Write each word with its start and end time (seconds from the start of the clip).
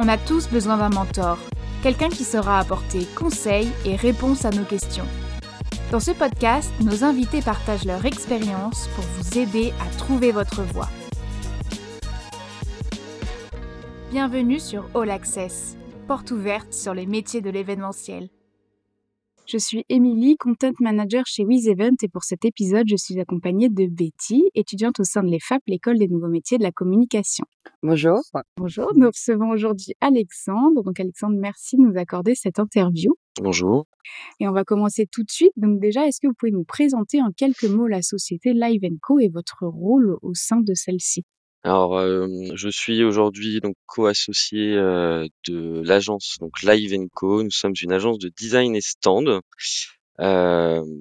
On 0.00 0.06
a 0.06 0.16
tous 0.16 0.48
besoin 0.48 0.76
d'un 0.76 0.90
mentor, 0.90 1.38
quelqu'un 1.82 2.08
qui 2.08 2.22
saura 2.22 2.60
apporter 2.60 3.04
conseils 3.16 3.68
et 3.84 3.96
réponses 3.96 4.44
à 4.44 4.50
nos 4.50 4.62
questions. 4.62 5.06
Dans 5.90 5.98
ce 5.98 6.12
podcast, 6.12 6.70
nos 6.84 7.02
invités 7.02 7.42
partagent 7.42 7.84
leur 7.84 8.04
expérience 8.06 8.88
pour 8.94 9.02
vous 9.02 9.38
aider 9.38 9.72
à 9.80 9.96
trouver 9.96 10.30
votre 10.30 10.62
voie. 10.62 10.88
Bienvenue 14.12 14.60
sur 14.60 14.88
All 14.94 15.10
Access, 15.10 15.76
porte 16.06 16.30
ouverte 16.30 16.72
sur 16.72 16.94
les 16.94 17.06
métiers 17.06 17.40
de 17.40 17.50
l'événementiel. 17.50 18.28
Je 19.50 19.56
suis 19.56 19.86
Émilie, 19.88 20.36
Content 20.36 20.72
Manager 20.78 21.24
chez 21.24 21.42
WizEvent 21.42 21.96
et 22.02 22.08
pour 22.08 22.22
cet 22.22 22.44
épisode, 22.44 22.84
je 22.86 22.96
suis 22.96 23.18
accompagnée 23.18 23.70
de 23.70 23.86
Betty, 23.86 24.50
étudiante 24.54 25.00
au 25.00 25.04
sein 25.04 25.22
de 25.22 25.30
l'EFAP, 25.30 25.62
l'école 25.66 25.96
des 25.96 26.06
nouveaux 26.06 26.28
métiers 26.28 26.58
de 26.58 26.62
la 26.62 26.70
communication. 26.70 27.46
Bonjour. 27.82 28.20
Bonjour, 28.58 28.92
nous 28.94 29.06
recevons 29.06 29.48
aujourd'hui 29.48 29.94
Alexandre. 30.02 30.82
Donc 30.82 31.00
Alexandre, 31.00 31.38
merci 31.40 31.76
de 31.76 31.80
nous 31.80 31.96
accorder 31.96 32.34
cette 32.34 32.58
interview. 32.58 33.14
Bonjour. 33.40 33.86
Et 34.38 34.46
on 34.46 34.52
va 34.52 34.64
commencer 34.64 35.06
tout 35.10 35.22
de 35.22 35.30
suite. 35.30 35.52
Donc 35.56 35.80
déjà, 35.80 36.06
est-ce 36.06 36.20
que 36.20 36.26
vous 36.26 36.34
pouvez 36.38 36.52
nous 36.52 36.64
présenter 36.64 37.22
en 37.22 37.32
quelques 37.34 37.64
mots 37.64 37.86
la 37.86 38.02
société 38.02 38.52
Live 38.52 38.82
Co 39.00 39.18
et 39.18 39.30
votre 39.32 39.64
rôle 39.66 40.18
au 40.20 40.34
sein 40.34 40.60
de 40.60 40.74
celle-ci? 40.74 41.24
Alors, 41.64 42.00
je 42.54 42.68
suis 42.68 43.02
aujourd'hui 43.02 43.60
donc 43.60 43.74
co-associé 43.86 44.76
de 44.76 45.82
l'agence 45.84 46.36
donc 46.40 46.62
Live 46.62 46.96
Co. 47.12 47.42
Nous 47.42 47.50
sommes 47.50 47.74
une 47.82 47.92
agence 47.92 48.18
de 48.18 48.30
design 48.36 48.76
et 48.76 48.80
stand 48.80 49.40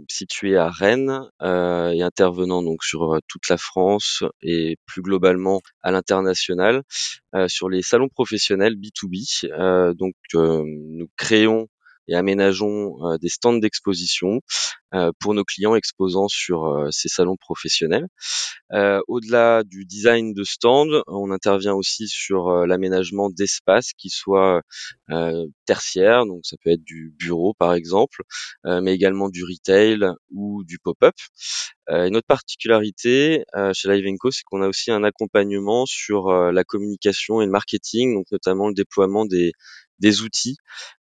située 0.10 0.58
à 0.58 0.70
Rennes 0.70 1.22
et 1.42 2.02
intervenant 2.02 2.64
donc 2.64 2.84
sur 2.84 3.20
toute 3.28 3.50
la 3.50 3.58
France 3.58 4.24
et 4.42 4.78
plus 4.86 5.02
globalement 5.02 5.62
à 5.84 5.92
l'international 5.92 6.84
sur 7.48 7.70
les 7.70 7.82
salons 7.82 8.10
professionnels 8.10 8.76
B2B. 8.76 9.94
donc, 9.96 10.16
nous 10.34 11.08
créons 11.18 11.68
et 12.08 12.16
aménageons 12.16 12.98
des 13.22 13.30
stands 13.30 13.58
d'exposition 13.58 14.42
pour 15.20 15.34
nos 15.34 15.44
clients 15.44 15.76
exposant 15.76 16.28
sur 16.28 16.88
ces 16.92 17.10
salons 17.10 17.36
professionnels. 17.38 18.08
Au-delà 19.08 19.64
du 19.64 19.86
design 19.86 20.34
de 20.34 20.44
stand, 20.44 21.04
on 21.08 21.32
intervient 21.32 21.74
aussi 21.74 22.08
sur 22.08 22.66
l'aménagement 22.66 23.30
d'espaces 23.30 23.92
qui 23.98 24.10
soient 24.10 24.62
tertiaires, 25.66 26.26
donc 26.26 26.42
ça 26.44 26.58
peut 26.64 26.72
être 26.72 26.84
du 26.84 27.14
bureau 27.18 27.54
par 27.54 27.74
exemple, 27.74 28.24
mais 28.64 28.94
également 28.94 29.30
du 29.30 29.44
retail 29.44 30.06
ou 30.32 30.64
du 30.64 30.80
pop-up. 30.80 31.16
Euh, 31.90 32.08
une 32.08 32.18
autre 32.18 32.28
particularité 32.28 33.46
chez 33.74 33.90
Livenco, 33.90 34.32
c'est 34.32 34.44
qu'on 34.46 34.62
a 34.62 34.68
aussi 34.68 34.92
un 34.92 35.04
accompagnement 35.04 35.86
sur 35.86 36.32
la 36.32 36.64
communication 36.64 37.42
et 37.42 37.46
le 37.46 37.52
marketing, 37.52 38.14
donc 38.16 38.26
notamment 38.32 38.68
le 38.68 38.74
déploiement 38.74 39.26
des, 39.26 39.52
des 40.00 40.22
outils 40.22 40.58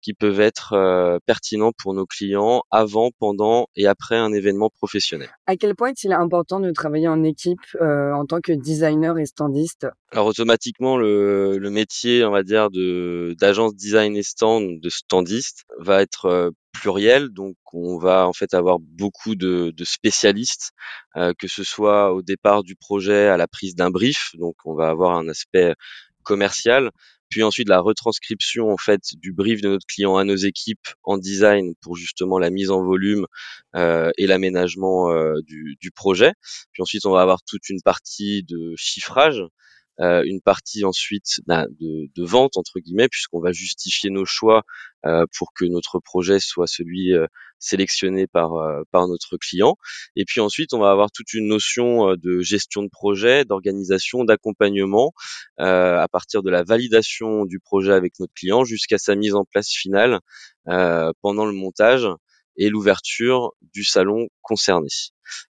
qui 0.02 0.14
peuvent 0.14 0.40
être 0.40 0.74
euh, 0.74 1.20
pertinents 1.26 1.72
pour 1.78 1.94
nos 1.94 2.06
clients 2.06 2.64
avant, 2.72 3.12
pendant 3.20 3.68
et 3.76 3.88
après 3.88 4.18
un 4.18 4.34
événement 4.34 4.70
professionnel. 4.70 5.30
À 5.46 5.56
quel 5.56 5.76
point 5.76 5.90
est-il 5.90 6.14
important 6.14 6.60
de 6.60 6.72
travailler 6.72 7.08
en 7.08 7.24
équipe 7.24 7.60
euh, 7.82 8.12
en 8.14 8.26
tant 8.26 8.42
que 8.42 8.52
designer 8.52 9.18
et 9.18 9.26
standiste? 9.26 9.88
Alors 10.12 10.28
automatiquement, 10.28 10.98
le, 10.98 11.58
le, 11.58 11.70
métier, 11.70 12.26
on 12.26 12.32
va 12.32 12.44
dire, 12.44 12.70
de 12.70 13.36
d'agence 13.40 13.76
design 13.76 14.16
et 14.18 14.24
stand, 14.24 14.82
de 14.82 14.90
standiste, 14.90 15.64
va 15.80 16.02
être 16.02 16.26
euh, 16.26 16.50
pluriel. 16.74 17.30
Donc 17.30 17.56
on 17.74 17.98
va 17.98 18.28
en 18.28 18.34
fait 18.34 18.54
avoir 18.54 18.80
beaucoup 18.80 19.36
de, 19.36 19.72
de 19.76 19.84
spécialistes, 19.86 20.72
euh, 21.16 21.34
que 21.38 21.48
ce 21.48 21.64
soit 21.64 22.14
au 22.14 22.22
départ 22.22 22.64
du 22.64 22.76
projet 22.76 23.28
à 23.28 23.38
la 23.38 23.48
prise 23.48 23.76
d'un 23.76 23.90
brief. 23.90 24.32
Donc 24.36 24.56
on 24.66 24.74
va 24.74 24.90
avoir 24.90 25.16
un 25.16 25.28
aspect 25.30 25.74
commercial, 26.24 26.92
puis 27.32 27.42
ensuite 27.44 27.70
la 27.70 27.80
retranscription 27.80 28.70
en 28.70 28.78
fait 28.78 29.02
du 29.16 29.34
brief 29.34 29.62
de 29.62 29.70
notre 29.70 29.88
client 29.88 30.18
à 30.18 30.24
nos 30.24 30.36
équipes 30.36 30.88
en 31.04 31.18
design 31.18 31.74
pour 31.82 31.96
justement 31.96 32.38
la 32.38 32.52
mise 32.52 32.70
en 32.70 32.84
volume 32.84 33.26
euh, 33.76 34.12
et 34.18 34.28
l'aménagement 34.28 35.12
euh, 35.12 35.42
du, 35.48 35.78
du, 35.80 35.92
projet. 35.92 36.34
Puis 36.74 36.84
ensuite 36.84 37.06
on 37.06 37.12
va 37.12 37.22
avoir 37.22 37.42
toute 37.44 37.70
une 37.70 37.82
partie 37.82 38.44
de 38.44 38.74
chiffrage 38.76 39.42
euh, 40.02 40.24
une 40.26 40.42
partie 40.42 40.84
ensuite 40.84 41.42
de, 41.48 42.10
de, 42.16 42.26
vente 42.26 42.58
entre 42.58 42.80
guillemets 42.80 43.08
puisqu'on 43.08 43.40
va 43.40 43.52
justifier 43.52 44.10
nos 44.10 44.26
choix 44.26 44.64
euh, 45.06 45.26
pour 45.38 45.54
que 45.54 45.66
notre 45.66 46.00
projet 46.00 46.40
soit 46.40 46.68
celui 46.68 47.14
euh, 47.14 47.28
sélectionné 47.60 48.26
par 48.26 48.52
par 48.92 49.08
notre 49.08 49.38
client. 49.38 49.76
Et 50.16 50.26
puis 50.26 50.42
ensuite 50.42 50.74
on 50.74 50.80
va 50.80 50.90
avoir 50.90 51.12
toute 51.12 51.34
une 51.34 51.48
notion 51.48 52.16
de 52.16 52.42
gestion 52.42 52.82
de 52.82 52.90
projet 52.90 53.46
d'organisation 53.46 54.24
d'accompagnement 54.24 55.12
à 55.58 56.08
partir 56.12 56.42
de 56.42 56.50
la 56.50 56.64
validation 56.64 57.46
du 57.46 57.60
projet 57.60 57.94
avec 57.94 58.20
notre 58.20 58.34
client 58.34 58.64
jusqu'à 58.64 58.98
sa 58.98 59.14
mise 59.16 59.36
en 59.36 59.46
place 59.46 59.70
finale 59.70 60.22
pendant 60.66 61.46
le 61.46 61.54
montage 61.54 62.08
et 62.62 62.70
l'ouverture 62.70 63.54
du 63.74 63.84
salon 63.84 64.28
concerné. 64.42 64.88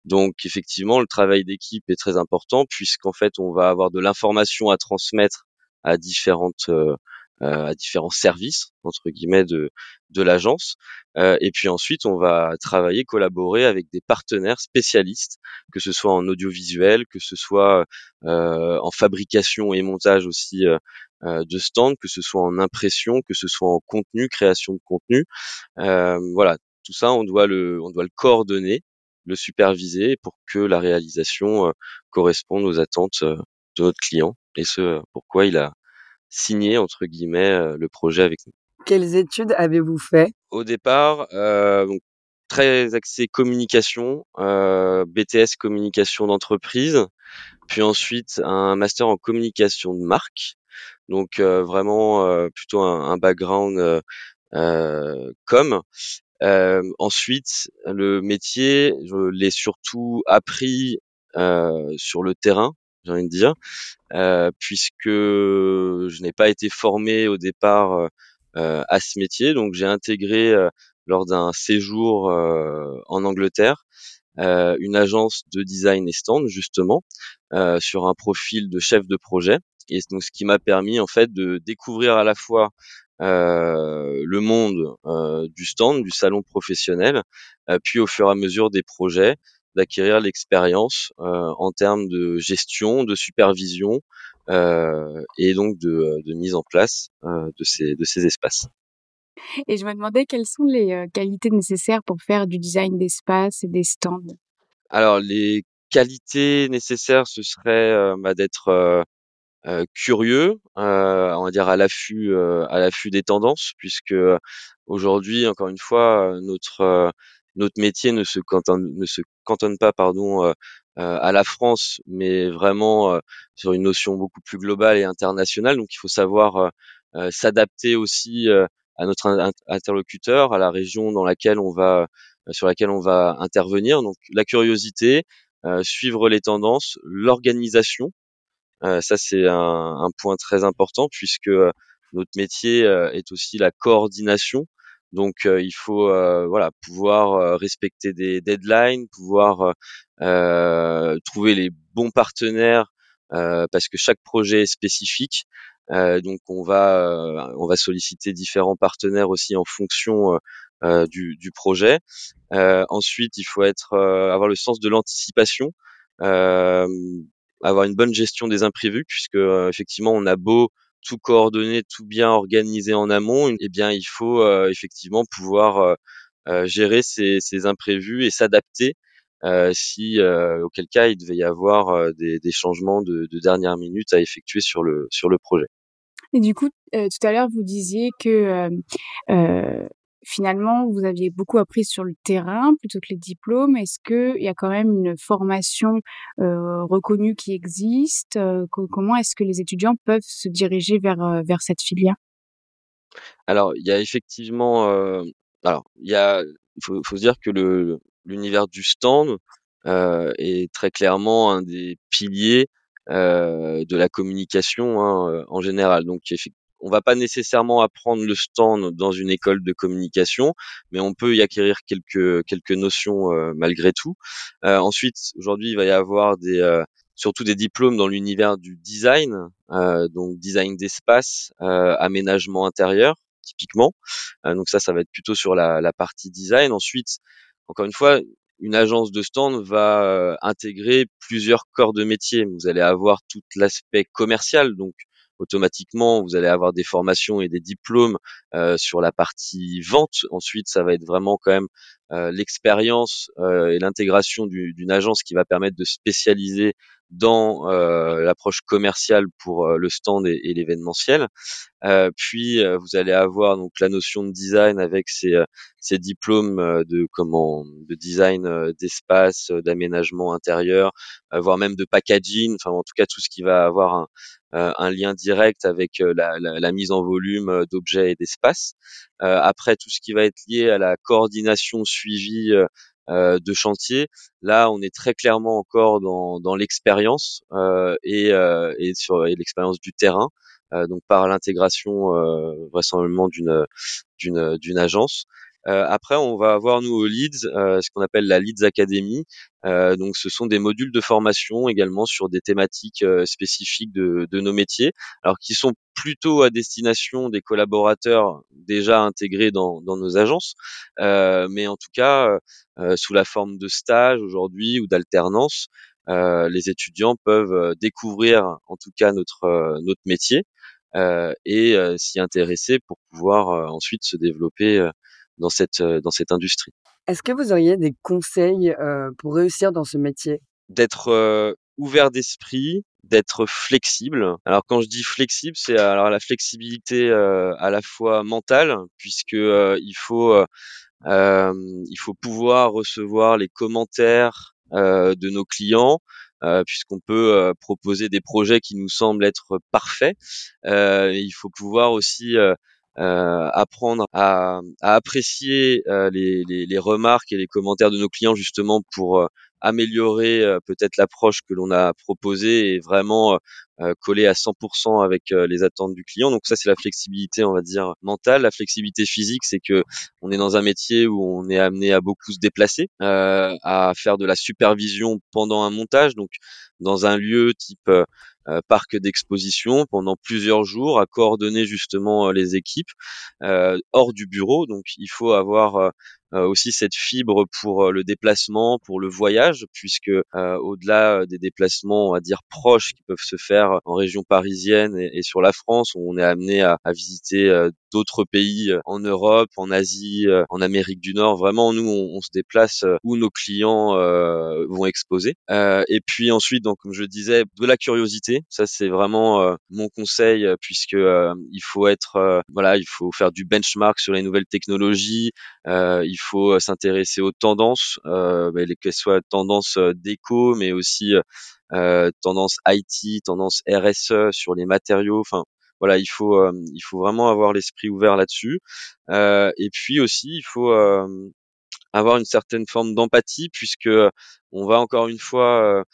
Donc 0.05 0.35
effectivement, 0.45 1.01
le 1.01 1.07
travail 1.07 1.43
d'équipe 1.43 1.85
est 1.89 1.99
très 1.99 2.19
important 2.19 2.67
puisqu'en 2.69 3.15
fait, 3.15 3.39
on 3.39 3.53
va 3.53 3.71
avoir 3.71 3.91
de 3.91 3.99
l'information 3.99 4.69
à 4.69 4.77
transmettre 4.77 5.47
à 5.85 5.97
différentes 5.97 6.69
euh, 6.69 6.95
euh, 7.41 7.67
à 7.67 7.75
différents 7.75 8.11
services 8.11 8.73
entre 8.83 9.09
guillemets 9.11 9.45
de 9.45 9.71
de 10.11 10.23
l'agence. 10.23 10.77
Euh, 11.17 11.39
et 11.41 11.51
puis 11.51 11.69
ensuite 11.69 12.05
on 12.05 12.19
va 12.19 12.57
travailler 12.61 13.05
collaborer 13.05 13.65
avec 13.65 13.87
des 13.91 14.03
partenaires 14.07 14.61
spécialistes 14.61 15.39
que 15.73 15.81
ce 15.81 15.93
soit 15.93 16.13
en 16.13 16.29
audiovisuel 16.29 17.07
que 17.07 17.21
ce 17.21 17.37
soit 17.37 17.87
en 18.25 18.91
fabrication 18.91 19.73
et 19.73 19.83
montage 19.83 20.27
aussi 20.27 20.65
de 21.23 21.59
stands 21.59 21.95
que 21.95 22.09
ce 22.09 22.23
soit 22.23 22.43
en 22.43 22.59
impression 22.59 23.23
que 23.23 23.35
ce 23.35 23.49
soit 23.49 23.69
en 23.73 23.81
contenu 23.87 24.29
création 24.29 24.75
de 24.75 24.81
contenu. 24.85 25.25
Voilà 25.77 26.59
tout 26.89 26.95
ça, 26.95 27.13
on 27.13 27.23
doit 27.23 27.47
le, 27.47 27.83
on 27.83 27.91
doit 27.91 28.03
le 28.03 28.09
coordonner, 28.15 28.81
le 29.27 29.37
superviser 29.37 30.17
pour 30.23 30.39
que 30.51 30.59
la 30.59 30.81
réalisation 30.81 31.67
euh, 31.67 31.73
corresponde 32.09 32.65
aux 32.65 32.81
attentes 32.81 33.23
euh, 33.23 33.37
de 33.77 33.83
notre 33.83 34.01
client 34.01 34.37
et 34.57 34.65
ce 34.65 34.81
euh, 34.81 35.01
pourquoi 35.13 35.45
il 35.45 35.59
a 35.59 35.75
signé 36.31 36.79
entre 36.79 37.05
guillemets 37.05 37.77
le 37.77 37.89
projet 37.89 38.23
avec 38.23 38.39
nous. 38.47 38.53
Quelles 38.87 39.17
études 39.17 39.53
avez-vous 39.53 39.99
fait? 39.99 40.33
Au 40.51 40.65
départ, 40.65 41.27
donc, 41.31 42.01
très 42.49 42.95
axé 42.95 43.29
communication, 43.29 44.27
BTS 44.37 45.57
communication 45.59 46.27
d'entreprise, 46.27 47.07
puis 47.67 47.81
ensuite 47.81 48.43
un 48.45 48.77
master 48.77 49.09
en 49.09 49.17
communication 49.17 49.95
de 49.95 50.05
marque. 50.05 50.57
Donc 51.09 51.41
vraiment 51.41 52.47
plutôt 52.55 52.83
un, 52.83 53.11
un 53.11 53.17
background 53.17 54.03
com 54.53 55.83
euh, 56.43 56.83
ensuite, 56.99 57.71
le 57.87 58.21
métier, 58.21 58.95
je 59.05 59.31
l'ai 59.31 59.51
surtout 59.51 60.23
appris 60.27 60.99
euh, 61.37 61.93
sur 61.97 62.23
le 62.23 62.35
terrain, 62.35 62.73
j'ai 63.05 63.13
envie 63.13 63.25
de 63.25 63.29
dire, 63.29 63.55
euh, 64.15 64.51
puisque 64.59 65.07
je 65.07 66.23
n'ai 66.23 66.33
pas 66.33 66.49
été 66.49 66.69
formé 66.69 67.29
au 67.29 67.39
départ 67.39 68.09
à 68.55 69.01
ce 69.01 69.19
métier. 69.19 69.55
Donc, 69.55 69.75
j'ai 69.75 69.87
intégré 69.87 70.53
lors 71.07 71.27
d'un 71.27 71.53
séjour 71.53 72.25
en 73.07 73.25
Angleterre 73.25 73.85
une 74.37 74.97
agence 74.97 75.45
de 75.53 75.63
design 75.63 76.09
et 76.09 76.13
stand 76.13 76.47
justement 76.49 77.05
sur 77.79 78.09
un 78.09 78.15
profil 78.15 78.69
de 78.69 78.79
chef 78.81 79.07
de 79.07 79.17
projet. 79.17 79.59
Et 79.91 80.01
donc, 80.11 80.23
ce 80.23 80.31
qui 80.31 80.45
m'a 80.45 80.59
permis 80.59 81.01
en 81.01 81.07
fait 81.07 81.33
de 81.33 81.59
découvrir 81.65 82.17
à 82.17 82.25
la 82.25 82.35
fois 82.35 82.71
le 83.21 84.41
monde 84.41 84.97
euh, 85.07 85.49
du 85.49 85.65
stand, 85.65 86.03
du 86.03 86.11
salon 86.11 86.43
professionnel, 86.43 87.23
euh, 87.69 87.79
puis 87.83 87.99
au 87.99 88.07
fur 88.07 88.29
et 88.29 88.31
à 88.31 88.35
mesure 88.35 88.71
des 88.71 88.83
projets, 88.83 89.37
d'acquérir 89.77 90.21
l'expérience 90.21 91.13
en 91.19 91.71
termes 91.71 92.09
de 92.09 92.37
gestion, 92.39 93.05
de 93.05 93.15
supervision 93.15 94.01
et 94.49 95.55
donc 95.55 95.79
de, 95.79 96.21
de, 96.27 96.35
mise 96.35 96.57
en 96.57 96.65
place 96.69 97.11
de, 97.23 97.65
ces, 97.65 97.95
de 97.95 98.05
ces 98.05 98.27
espaces. 98.27 98.67
Et 99.69 99.77
je 99.77 99.85
me 99.85 99.93
demandais 99.93 100.25
quelles 100.25 100.47
sont 100.47 100.65
les 100.65 101.07
qualités 101.15 101.51
nécessaires 101.51 102.03
pour 102.03 102.17
faire 102.21 102.49
du 102.49 102.59
design 102.59 102.99
d'espace 102.99 103.63
et 103.63 103.69
des 103.69 103.85
stands? 103.85 104.35
Alors 104.91 105.21
les 105.21 105.63
qualités 105.91 106.69
nécessaires, 106.71 107.29
ce 107.29 107.43
serait 107.43 108.15
bah, 108.19 108.35
d'être 108.35 108.69
euh, 108.69 109.03
curieux, 109.95 110.61
euh, 110.79 111.33
on 111.35 111.45
va 111.45 111.51
dire 111.51 111.69
à 111.69 111.77
l'affût 111.77 112.33
euh, 112.35 112.67
à 112.69 112.79
l'affût 112.79 113.11
des 113.11 113.23
tendances, 113.23 113.73
puisque 113.79 114.15
aujourd'hui, 114.87 115.47
encore 115.47 115.69
une 115.69 115.79
fois, 115.79 116.39
notre 116.43 117.13
notre 117.57 117.81
métier 117.81 118.13
ne 118.13 118.25
se 118.25 118.41
cantonne 118.41 118.95
ne 118.97 119.07
se 119.07 119.21
cantonne 119.45 119.79
pas 119.79 119.93
pardon 119.93 120.53
à 120.97 121.33
la 121.33 121.45
France, 121.45 122.01
mais 122.07 122.51
vraiment 122.51 123.21
sur 123.55 123.73
une 123.73 123.83
notion 123.83 124.17
beaucoup 124.17 124.41
plus 124.41 124.59
globale 124.59 124.99
et 124.99 125.05
internationale. 125.05 125.77
Donc, 125.77 125.89
il 125.95 125.99
faut 125.99 126.09
savoir 126.09 126.73
s'adapter 127.31 127.97
aussi 127.97 128.49
à 128.97 129.07
notre 129.07 129.53
interlocuteur, 129.69 130.53
à 130.53 130.59
la 130.59 130.71
région 130.71 131.13
dans 131.13 131.25
laquelle 131.25 131.59
on 131.59 131.73
va 131.73 132.09
sur 132.51 132.67
laquelle 132.67 132.91
on 132.91 133.01
va 133.01 133.37
intervenir. 133.41 134.03
Donc, 134.03 134.17
la 134.33 134.45
curiosité, 134.45 135.25
suivre 135.83 136.29
les 136.29 136.41
tendances, 136.41 136.99
l'organisation 137.05 138.13
ça, 138.83 139.17
c'est 139.17 139.47
un, 139.47 139.97
un, 140.05 140.11
point 140.19 140.37
très 140.37 140.65
important 140.65 141.09
puisque 141.11 141.51
notre 142.13 142.31
métier 142.37 142.83
est 143.13 143.33
aussi 143.33 143.59
la 143.59 143.71
coordination. 143.71 144.67
Donc 145.13 145.45
il 145.45 145.73
faut 145.75 146.09
voilà 146.49 146.71
pouvoir 146.83 147.59
respecter 147.59 148.13
des 148.13 148.41
deadlines, 148.41 149.09
pouvoir 149.09 149.75
trouver 151.25 151.55
les 151.55 151.71
bons 151.95 152.11
partenaires 152.11 152.93
parce 153.31 153.89
que 153.89 153.97
chaque 153.97 154.21
projet 154.23 154.63
est 154.63 154.67
spécifique. 154.67 155.47
donc 155.91 156.41
on 156.49 156.63
va 156.63 157.51
on 157.57 157.67
va 157.67 157.77
solliciter 157.77 158.33
différents 158.33 158.77
partenaires 158.77 159.31
aussi 159.31 159.57
en 159.57 159.65
fonction 159.67 160.39
du, 160.83 161.37
du, 161.37 161.51
projet. 161.53 162.01
ensuite, 162.51 163.37
il 163.39 163.45
faut 163.45 163.63
être 163.63 163.95
avoir 163.97 164.49
le 164.49 164.57
sens 164.57 164.79
de 164.81 164.89
l'anticipation, 164.89 165.73
avoir 167.63 167.85
une 167.85 167.95
bonne 167.95 168.15
gestion 168.15 168.49
des 168.49 168.63
imprévus 168.63 169.05
puisque 169.07 169.37
effectivement 169.37 170.13
on 170.13 170.27
a 170.27 170.37
beau 170.37 170.71
tout 171.05 171.19
coordonné, 171.19 171.83
tout 171.83 172.05
bien 172.05 172.29
organisé 172.31 172.95
en 172.95 173.11
amont, 173.11 173.55
eh 173.61 173.69
bien 173.69 173.91
il 173.91 174.05
faut 174.05 174.43
euh, 174.43 174.69
effectivement 174.71 175.25
pouvoir 175.31 175.79
euh, 175.79 175.95
euh, 176.49 176.67
gérer 176.67 177.03
ces, 177.03 177.39
ces, 177.41 177.67
imprévus 177.67 178.25
et 178.25 178.31
s'adapter 178.31 178.95
si 179.73 180.19
auquel 180.21 180.87
cas 180.91 181.07
il 181.07 181.17
devait 181.17 181.37
y 181.37 181.45
avoir 181.45 182.13
des, 182.15 182.41
des, 182.41 182.51
changements 182.51 183.03
de, 183.03 183.29
de, 183.31 183.39
dernière 183.39 183.77
minute 183.77 184.13
à 184.13 184.21
effectuer 184.21 184.61
sur 184.61 184.83
le 184.83 185.07
sur 185.11 185.29
le 185.29 185.39
projet. 185.39 185.67
Et 186.33 186.41
du 186.41 186.55
coup, 186.55 186.69
tout 186.93 187.27
à 187.27 187.31
l'heure 187.33 187.49
vous 187.49 187.63
disiez 187.63 188.09
que 188.19 188.69
finalement, 190.29 190.87
vous 190.91 191.05
aviez 191.05 191.31
beaucoup 191.31 191.59
appris 191.59 191.85
sur 191.85 192.05
le 192.05 192.13
terrain 192.23 192.75
plutôt 192.79 192.99
que 193.01 193.07
les 193.11 193.17
diplômes. 193.17 193.77
Est-ce 193.77 193.99
qu'il 194.05 194.43
y 194.43 194.49
a 194.49 194.55
quand 194.55 194.69
même 194.69 194.91
une 194.91 195.17
formation 195.17 196.01
euh, 196.39 196.85
reconnue 196.85 197.35
qui 197.35 197.53
existe 197.53 198.37
euh, 198.37 198.67
Comment 198.71 199.17
est-ce 199.17 199.35
que 199.35 199.45
les 199.45 199.61
étudiants 199.61 199.95
peuvent 200.05 200.21
se 200.23 200.49
diriger 200.49 200.99
vers, 200.99 201.21
euh, 201.23 201.41
vers 201.47 201.63
cette 201.63 201.81
filière? 201.81 202.15
Alors, 203.47 203.75
il 203.75 203.87
y 203.87 203.91
a 203.91 204.01
effectivement... 204.01 204.87
alors, 205.65 205.85
il 205.97 206.15
faut, 206.83 207.03
se 207.03 207.17
dire 207.17 207.35
que 207.43 207.51
l'univers 208.25 208.69
du 208.69 208.83
stand 208.83 209.39
est 209.87 210.73
très 210.73 210.91
clairement 210.91 211.53
un 211.53 211.63
des 211.63 211.97
piliers 212.11 212.67
de 213.09 213.97
la 213.97 214.09
communication 214.11 215.01
hein, 215.01 215.45
en 215.49 215.61
général. 215.63 216.05
Donc, 216.05 216.21
on 216.81 216.91
va 216.91 217.01
pas 217.01 217.15
nécessairement 217.15 217.83
apprendre 217.83 218.25
le 218.25 218.35
stand 218.35 218.95
dans 218.95 219.13
une 219.13 219.31
école 219.31 219.63
de 219.63 219.73
communication, 219.73 220.55
mais 220.93 221.01
on 221.01 221.15
peut 221.15 221.35
y 221.35 221.43
acquérir 221.43 221.79
quelques 221.87 222.45
quelques 222.45 222.73
notions 222.73 223.33
euh, 223.33 223.53
malgré 223.57 223.93
tout. 223.93 224.15
Euh, 224.65 224.79
ensuite, 224.79 225.17
aujourd'hui, 225.37 225.71
il 225.71 225.77
va 225.77 225.85
y 225.85 225.91
avoir 225.91 226.37
des 226.39 226.59
euh, 226.61 226.85
surtout 227.15 227.45
des 227.45 227.57
diplômes 227.57 227.97
dans 227.97 228.07
l'univers 228.07 228.59
du 228.59 228.77
design, 228.77 229.35
donc 230.15 230.39
design 230.39 230.77
d'espace, 230.77 231.53
aménagement 231.59 232.65
intérieur 232.65 233.17
typiquement. 233.43 233.93
donc 234.45 234.69
ça, 234.69 234.79
ça 234.79 234.93
va 234.93 235.01
être 235.01 235.11
plutôt 235.11 235.35
sur 235.35 235.57
la, 235.57 235.81
la 235.81 235.93
partie 235.93 236.31
design. 236.31 236.71
Ensuite, 236.71 237.19
encore 237.67 237.87
une 237.87 237.93
fois, 237.93 238.21
une 238.61 238.77
agence 238.77 239.11
de 239.11 239.23
stand 239.23 239.65
va 239.65 240.39
intégrer 240.43 241.07
plusieurs 241.19 241.65
corps 241.73 241.93
de 241.93 242.05
métier. 242.05 242.45
Vous 242.45 242.69
allez 242.69 242.81
avoir 242.81 243.21
tout 243.29 243.43
l'aspect 243.57 244.05
commercial, 244.05 244.77
donc 244.77 244.95
automatiquement, 245.39 246.23
vous 246.23 246.37
allez 246.37 246.47
avoir 246.49 246.73
des 246.73 246.85
formations 246.85 247.41
et 247.41 247.49
des 247.49 247.61
diplômes 247.61 248.17
euh, 248.55 248.77
sur 248.77 249.01
la 249.01 249.13
partie 249.13 249.81
vente. 249.81 250.21
Ensuite, 250.31 250.69
ça 250.69 250.83
va 250.83 250.95
être 250.95 251.07
vraiment 251.07 251.39
quand 251.41 251.53
même 251.53 251.69
euh, 252.13 252.33
l'expérience 252.33 253.31
euh, 253.39 253.69
et 253.69 253.79
l'intégration 253.79 254.47
d'une 254.47 254.91
agence 254.91 255.23
qui 255.23 255.35
va 255.35 255.45
permettre 255.45 255.77
de 255.77 255.85
spécialiser 255.85 256.75
dans 257.11 257.67
l'approche 257.69 258.61
commerciale 258.63 259.27
pour 259.43 259.69
le 259.69 259.89
stand 259.89 260.27
et, 260.27 260.41
et 260.45 260.55
l'événementiel. 260.55 261.29
puis 262.17 262.63
vous 262.65 262.97
allez 262.97 263.13
avoir 263.13 263.57
donc 263.57 263.73
la 263.81 263.89
notion 263.89 264.25
de 264.25 264.33
design 264.33 264.79
avec 264.79 265.09
ces, 265.09 265.35
ces 265.81 265.99
diplômes 265.99 266.85
de 266.87 267.07
comment 267.13 267.65
de 267.65 267.95
design 267.95 268.73
d'espace, 268.81 269.51
d'aménagement 269.65 270.35
intérieur, 270.35 270.93
voire 271.33 271.59
même 271.59 271.77
de 271.77 271.87
packaging. 271.91 272.57
Enfin 272.57 272.71
en 272.71 272.83
tout 272.83 272.95
cas 272.97 273.07
tout 273.07 273.21
ce 273.21 273.29
qui 273.31 273.43
va 273.43 273.65
avoir 273.65 273.95
un, 273.95 274.09
euh, 274.55 274.73
un 274.79 274.91
lien 274.91 275.13
direct 275.13 275.67
avec 275.67 276.01
euh, 276.01 276.15
la, 276.17 276.39
la, 276.41 276.59
la, 276.59 276.73
mise 276.73 276.91
en 276.91 277.03
volume 277.03 277.51
euh, 277.51 277.65
d'objets 277.71 278.13
et 278.13 278.15
d'espace. 278.19 278.73
après, 279.21 279.77
tout 279.77 279.91
ce 279.91 280.01
qui 280.01 280.13
va 280.15 280.25
être 280.25 280.41
lié 280.47 280.71
à 280.71 280.79
la 280.79 280.97
coordination 280.97 281.85
suivie 283.09 283.41
de 283.41 283.53
chantier, 283.55 284.07
là, 284.43 284.71
on 284.71 284.81
est 284.83 284.95
très 284.95 285.15
clairement 285.15 285.59
encore 285.59 286.01
dans, 286.01 286.41
dans 286.41 286.55
l'expérience 286.55 287.43
et, 288.05 288.29
et, 288.79 288.95
sur 288.95 289.25
l'expérience 289.25 289.81
du 289.81 289.93
terrain. 289.93 290.29
donc 290.73 291.03
par 291.09 291.29
l'intégration 291.29 292.13
vraisemblablement 292.73 293.29
d'une 293.29 293.67
d'une 294.19 294.79
agence. 294.79 295.25
Euh, 295.67 295.85
après, 295.89 296.17
on 296.17 296.37
va 296.37 296.53
avoir 296.53 296.83
nous 296.83 296.95
au 296.95 297.07
Leeds 297.07 297.47
euh, 297.47 297.81
ce 297.83 297.91
qu'on 297.93 298.01
appelle 298.03 298.27
la 298.27 298.39
Leeds 298.39 298.65
Academy. 298.65 299.25
Euh, 299.65 299.97
donc, 299.97 300.17
ce 300.17 300.29
sont 300.29 300.47
des 300.47 300.59
modules 300.59 300.93
de 300.93 301.01
formation 301.01 301.69
également 301.69 302.07
sur 302.07 302.29
des 302.29 302.41
thématiques 302.41 303.05
spécifiques 303.25 303.93
de, 303.93 304.27
de, 304.31 304.41
nos 304.41 304.53
métiers, 304.53 304.93
alors 305.23 305.39
qui 305.39 305.55
sont 305.55 305.73
plutôt 305.95 306.43
à 306.43 306.51
destination 306.51 307.29
des 307.29 307.43
collaborateurs 307.43 308.43
déjà 308.53 309.01
intégrés 309.01 309.51
dans, 309.51 309.81
dans 309.83 309.97
nos 309.97 310.17
agences, 310.17 310.55
mais 310.99 311.67
en 311.67 311.77
tout 311.77 311.91
cas 311.93 312.39
sous 312.97 313.13
la 313.13 313.25
forme 313.25 313.59
de 313.59 313.67
stage 313.69 314.21
aujourd'hui 314.21 314.79
ou 314.81 314.87
d'alternance. 314.87 315.69
Euh, 316.09 316.49
les 316.49 316.71
étudiants 316.71 317.17
peuvent 317.25 317.75
découvrir 317.81 318.45
en 318.67 318.77
tout 318.77 318.91
cas 318.97 319.13
notre 319.13 319.79
notre 319.83 320.01
métier 320.07 320.45
euh, 320.97 321.35
et 321.45 321.77
s'y 321.99 322.21
intéresser 322.21 322.79
pour 322.87 322.99
pouvoir 323.11 323.73
ensuite 323.73 324.05
se 324.05 324.17
développer 324.17 324.89
dans 325.39 325.49
cette, 325.49 325.81
euh, 325.81 326.01
dans 326.01 326.11
cette 326.11 326.33
industrie. 326.33 326.73
Est-ce 327.07 327.23
que 327.23 327.33
vous 327.33 327.53
auriez 327.53 327.77
des 327.77 327.95
conseils 328.03 328.71
euh, 328.71 329.11
pour 329.19 329.35
réussir 329.35 329.73
dans 329.73 329.85
ce 329.85 329.99
métier? 329.99 330.41
D'être 330.69 331.09
euh, 331.09 331.55
ouvert 331.79 332.11
d'esprit, 332.11 332.85
d'être 333.05 333.47
flexible. 333.47 334.37
Alors 334.45 334.63
quand 334.67 334.81
je 334.81 334.89
dis 334.89 335.03
flexible, 335.03 335.57
c'est 335.57 335.79
alors 335.79 336.11
la 336.11 336.21
flexibilité 336.21 337.11
à 337.11 337.71
la 337.71 337.81
fois 337.81 338.23
mentale, 338.23 338.77
puisque 338.99 339.33
il 339.33 339.95
faut 339.97 340.45
il 341.07 341.97
faut 341.99 342.15
pouvoir 342.21 342.73
recevoir 342.73 343.39
les 343.39 343.49
commentaires 343.49 344.57
de 344.73 345.31
nos 345.31 345.45
clients, 345.45 346.01
puisqu'on 346.67 346.99
peut 346.99 347.55
proposer 347.61 348.11
des 348.11 348.21
projets 348.21 348.61
qui 348.61 348.77
nous 348.77 348.89
semblent 348.89 349.25
être 349.25 349.59
parfaits. 349.71 350.17
il 350.65 351.33
faut 351.35 351.51
pouvoir 351.51 351.93
aussi 351.93 352.35
euh, 352.99 353.49
apprendre 353.53 354.07
à, 354.13 354.61
à 354.83 354.97
apprécier 354.97 355.83
euh, 355.87 356.11
les, 356.11 356.43
les, 356.49 356.67
les, 356.67 356.79
remarques 356.79 357.31
et 357.31 357.37
les 357.37 357.47
commentaires 357.47 357.93
de 357.93 357.99
nos 357.99 358.09
clients 358.09 358.35
justement 358.35 358.83
pour 358.93 359.21
euh, 359.21 359.27
améliorer 359.61 360.45
peut-être 360.67 360.97
l'approche 360.99 361.41
que 361.49 361.53
l'on 361.53 361.73
a 361.73 361.93
proposée 361.95 362.75
et 362.75 362.79
vraiment 362.79 363.41
coller 363.99 364.25
à 364.25 364.33
100% 364.33 365.05
avec 365.05 365.31
les 365.31 365.65
attentes 365.65 365.95
du 365.95 366.05
client. 366.05 366.31
Donc 366.31 366.43
ça 366.45 366.55
c'est 366.55 366.69
la 366.69 366.77
flexibilité 366.77 367.43
on 367.43 367.53
va 367.53 367.61
dire 367.61 367.95
mentale. 368.01 368.43
La 368.43 368.53
flexibilité 368.53 369.05
physique 369.05 369.43
c'est 369.43 369.59
que 369.59 369.83
on 370.23 370.31
est 370.31 370.37
dans 370.37 370.57
un 370.57 370.63
métier 370.63 371.09
où 371.09 371.25
on 371.25 371.49
est 371.51 371.59
amené 371.59 371.93
à 371.93 372.01
beaucoup 372.01 372.31
se 372.31 372.39
déplacer, 372.39 372.87
à 373.01 373.93
faire 373.97 374.17
de 374.17 374.27
la 374.27 374.37
supervision 374.37 375.19
pendant 375.33 375.65
un 375.65 375.71
montage. 375.71 376.15
Donc 376.15 376.31
dans 376.81 377.07
un 377.07 377.17
lieu 377.17 377.53
type 377.55 377.89
euh, 377.89 378.05
parc 378.69 378.97
d'exposition 378.97 379.87
pendant 379.91 380.17
plusieurs 380.17 380.65
jours 380.65 381.01
à 381.01 381.07
coordonner 381.07 381.67
justement 381.67 382.29
euh, 382.29 382.33
les 382.33 382.57
équipes 382.57 382.91
euh, 383.43 383.79
hors 383.93 384.13
du 384.13 384.27
bureau. 384.27 384.67
Donc 384.67 384.85
il 384.97 385.09
faut 385.09 385.33
avoir 385.33 385.93
aussi 386.33 386.73
cette 386.73 386.95
fibre 386.95 387.47
pour 387.61 387.93
le 387.93 388.05
déplacement, 388.05 388.79
pour 388.85 389.01
le 389.01 389.09
voyage, 389.09 389.67
puisque 389.73 390.11
au-delà 390.35 391.27
des 391.27 391.39
déplacements, 391.39 392.15
à 392.15 392.21
dire 392.21 392.41
proches, 392.49 392.93
qui 392.95 393.03
peuvent 393.07 393.17
se 393.21 393.37
faire 393.37 393.81
en 393.85 393.95
région 393.95 394.23
parisienne 394.23 394.99
et, 394.99 395.23
sur 395.23 395.41
la 395.41 395.53
France, 395.53 395.93
où 395.95 396.13
on 396.13 396.19
est 396.19 396.23
amené 396.23 396.63
à, 396.63 396.79
à 396.85 396.93
visiter 396.93 397.69
d'autres 397.93 398.25
pays 398.25 398.73
en 398.85 399.01
Europe, 399.01 399.51
en 399.57 399.71
Asie, 399.71 400.27
en 400.51 400.61
Amérique 400.61 401.01
du 401.01 401.15
Nord. 401.15 401.37
Vraiment, 401.37 401.73
nous, 401.73 401.89
on, 401.89 402.17
on 402.17 402.21
se 402.21 402.31
déplace 402.33 402.85
où 403.05 403.17
nos 403.17 403.31
clients 403.31 403.95
vont 404.69 404.87
exposer. 404.87 405.35
et 405.51 406.01
puis 406.07 406.31
ensuite, 406.31 406.65
donc 406.65 406.79
comme 406.81 406.93
je 406.93 407.05
disais, 407.05 407.45
de 407.59 407.67
la 407.67 407.77
curiosité 407.77 408.29
ça, 408.49 408.67
c'est 408.67 408.89
vraiment 408.89 409.43
euh, 409.43 409.55
mon 409.71 409.89
conseil 409.89 410.47
euh, 410.47 410.57
puisque 410.61 410.95
euh, 410.95 411.35
il 411.53 411.61
faut 411.63 411.87
être, 411.89 412.43
voilà, 412.53 412.77
il 412.77 412.87
faut 412.87 413.11
faire 413.13 413.33
du 413.33 413.45
benchmark 413.45 413.99
sur 413.99 414.13
les 414.13 414.23
nouvelles 414.23 414.47
technologies. 414.47 415.31
il 415.67 416.18
faut 416.21 416.59
s'intéresser 416.61 417.21
aux 417.21 417.33
tendances, 417.33 417.99
bah, 418.05 418.51
qu'elles 418.81 418.93
soient 418.93 419.21
tendances 419.31 419.79
déco, 419.95 420.55
mais 420.55 420.73
aussi 420.73 421.15
tendance 422.23 422.59
IT, 422.67 423.23
tendance 423.25 423.63
RSE 423.69 424.31
sur 424.33 424.55
les 424.55 424.67
matériaux. 424.67 425.21
Enfin, 425.21 425.45
voilà, 425.81 425.99
il 425.99 426.07
faut, 426.07 426.51
il 426.53 426.81
faut 426.83 426.99
vraiment 426.99 427.31
avoir 427.31 427.53
l'esprit 427.53 427.89
ouvert 427.89 428.17
là-dessus. 428.17 428.61
et 429.11 429.71
puis 429.73 430.01
aussi, 430.01 430.29
il 430.39 430.43
faut 430.45 430.73
avoir 431.93 432.19
une 432.19 432.25
certaine 432.25 432.67
forme 432.69 432.95
d'empathie 432.95 433.49
puisque 433.53 433.89
on 434.53 434.67
va 434.67 434.81
encore 434.81 435.09
une 435.09 435.19
fois 435.19 435.85